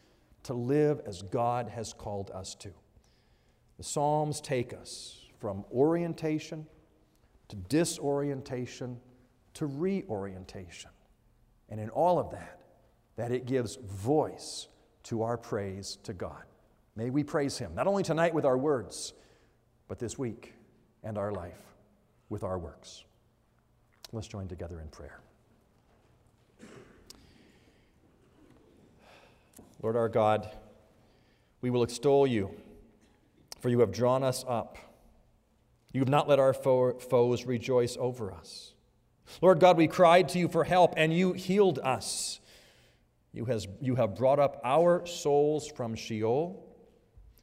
to 0.43 0.54
live 0.54 1.01
as 1.06 1.21
God 1.21 1.69
has 1.69 1.93
called 1.93 2.32
us 2.32 2.56
to. 2.56 2.71
The 3.77 3.84
Psalms 3.84 4.41
take 4.41 4.73
us 4.73 5.19
from 5.39 5.65
orientation 5.71 6.67
to 7.49 7.56
disorientation 7.56 8.99
to 9.56 9.65
reorientation. 9.65 10.91
And 11.69 11.80
in 11.80 11.89
all 11.89 12.19
of 12.19 12.32
that, 12.32 12.60
that 13.15 13.32
it 13.32 13.45
gives 13.45 13.75
voice 13.75 14.67
to 15.04 15.23
our 15.23 15.38
praise 15.38 15.97
to 16.04 16.13
God. 16.13 16.43
May 16.95 17.10
we 17.10 17.23
praise 17.23 17.58
Him, 17.58 17.73
not 17.75 17.88
only 17.88 18.04
tonight 18.04 18.34
with 18.34 18.45
our 18.45 18.58
words, 18.58 19.13
but 19.88 19.99
this 19.99 20.17
week 20.17 20.54
and 21.04 21.17
our 21.17 21.32
life 21.32 21.60
with 22.30 22.43
our 22.43 22.58
works. 22.58 23.04
Let's 24.12 24.27
join 24.27 24.47
together 24.47 24.80
in 24.82 24.88
prayer. 24.89 25.21
Lord 29.82 29.95
our 29.95 30.10
God, 30.10 30.50
we 31.62 31.69
will 31.69 31.84
extol 31.84 32.26
you, 32.26 32.52
for 33.60 33.69
you 33.69 33.80
have 33.80 33.91
drawn 33.91 34.24
us 34.24 34.43
up. 34.47 34.78
You 35.93 36.00
have 36.02 36.10
not 36.10 36.28
let 36.28 36.39
our 36.39 36.54
fo- 36.54 36.97
foes 37.00 37.45
rejoice 37.45 37.97
over 38.00 38.32
us. 38.32 38.74
Lord 39.41 39.60
God, 39.60 39.78
we 39.78 39.88
cried 39.88 40.30
to 40.30 40.39
you 40.39 40.47
for 40.47 40.63
help, 40.63 40.93
and 40.97 41.13
you 41.13 41.34
healed 41.34 41.80
us. 41.80 42.39
You, 43.34 43.45
has, 43.45 43.67
you 43.80 43.95
have 43.95 44.15
brought 44.15 44.39
up 44.39 44.60
our 44.63 45.06
souls 45.06 45.67
from 45.67 45.95
Sheol. 45.95 46.67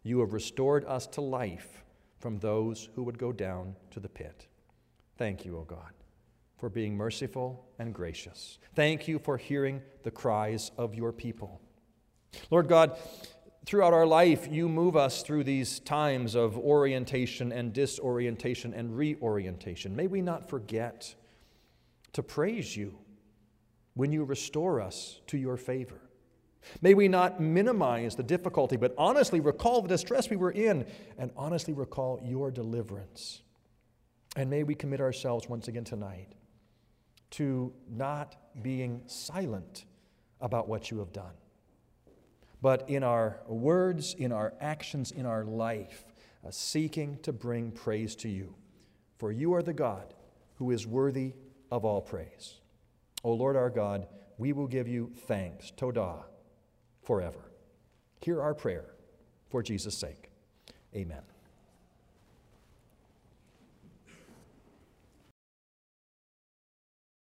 You 0.03 0.21
have 0.21 0.33
restored 0.33 0.85
us 0.85 1.07
to 1.09 1.21
life 1.21 1.85
from 2.19 2.39
those 2.39 2.89
who 2.95 3.05
would 3.05 3.19
go 3.19 3.33
down 3.33 3.75
to 3.91 4.01
the 4.01 4.09
pit. 4.09 4.47
Thank 5.17 5.45
you, 5.45 5.57
O 5.57 5.63
God, 5.63 5.93
for 6.59 6.69
being 6.69 6.97
merciful 6.97 7.67
and 7.79 7.95
gracious. 7.95 8.59
Thank 8.75 9.09
you 9.09 9.19
for 9.19 9.37
hearing 9.37 9.83
the 10.03 10.11
cries 10.11 10.71
of 10.77 10.95
your 10.95 11.13
people. 11.13 11.61
Lord 12.51 12.69
God, 12.69 12.99
throughout 13.67 13.93
our 13.93 14.07
life, 14.07 14.49
you 14.51 14.69
move 14.69 14.97
us 14.97 15.23
through 15.23 15.45
these 15.45 15.81
times 15.81 16.35
of 16.35 16.57
orientation 16.57 17.53
and 17.53 17.73
disorientation 17.73 18.75
and 18.75 18.97
reorientation. 18.97 19.95
May 19.95 20.07
we 20.07 20.23
not 20.23 20.49
forget 20.49 21.15
to 22.13 22.23
praise 22.23 22.77
you 22.77 22.99
when 23.95 24.13
you 24.13 24.25
restore 24.25 24.81
us 24.81 25.21
to 25.27 25.37
your 25.37 25.57
favor. 25.57 26.01
May 26.83 26.95
we 26.95 27.09
not 27.09 27.41
minimize 27.41 28.15
the 28.15 28.23
difficulty, 28.23 28.77
but 28.77 28.95
honestly 28.99 29.41
recall 29.41 29.83
the 29.83 29.89
distress 29.89 30.29
we 30.31 30.37
were 30.37 30.51
in 30.51 30.87
and 31.19 31.31
honestly 31.37 31.73
recall 31.73 32.21
your 32.23 32.51
deliverance. 32.51 33.43
And 34.37 34.51
may 34.51 34.63
we 34.63 34.75
commit 34.75 35.01
ourselves 35.01 35.49
once 35.49 35.69
again 35.69 35.85
tonight 35.85 36.29
to 37.31 37.73
not 37.91 38.37
being 38.63 39.03
silent 39.07 39.85
about 40.41 40.69
what 40.69 40.91
you 40.91 40.99
have 40.99 41.13
done, 41.13 41.33
but 42.61 42.89
in 42.89 43.03
our 43.03 43.41
words, 43.47 44.15
in 44.15 44.33
our 44.33 44.55
actions, 44.61 45.11
in 45.13 45.27
our 45.27 45.45
life, 45.45 46.05
uh, 46.47 46.51
seeking 46.51 47.19
to 47.23 47.33
bring 47.33 47.71
praise 47.71 48.17
to 48.17 48.29
you. 48.29 48.55
For 49.19 49.33
you 49.33 49.55
are 49.55 49.63
the 49.63 49.73
God 49.73 50.15
who 50.57 50.71
is 50.71 50.87
worthy 50.87 51.35
of 51.71 51.85
all 51.85 52.01
praise. 52.01 52.61
O 53.25 53.33
Lord 53.33 53.57
our 53.57 53.71
God, 53.71 54.07
we 54.39 54.53
will 54.53 54.69
give 54.69 54.89
you 54.89 55.13
thanks, 55.27 55.73
Todah, 55.77 56.23
forever. 57.03 57.51
Hear 58.21 58.41
our 58.41 58.55
prayer 58.55 58.95
for 59.51 59.63
Jesus' 59.63 59.97
sake. 59.97 60.31
Amen. 60.95 61.23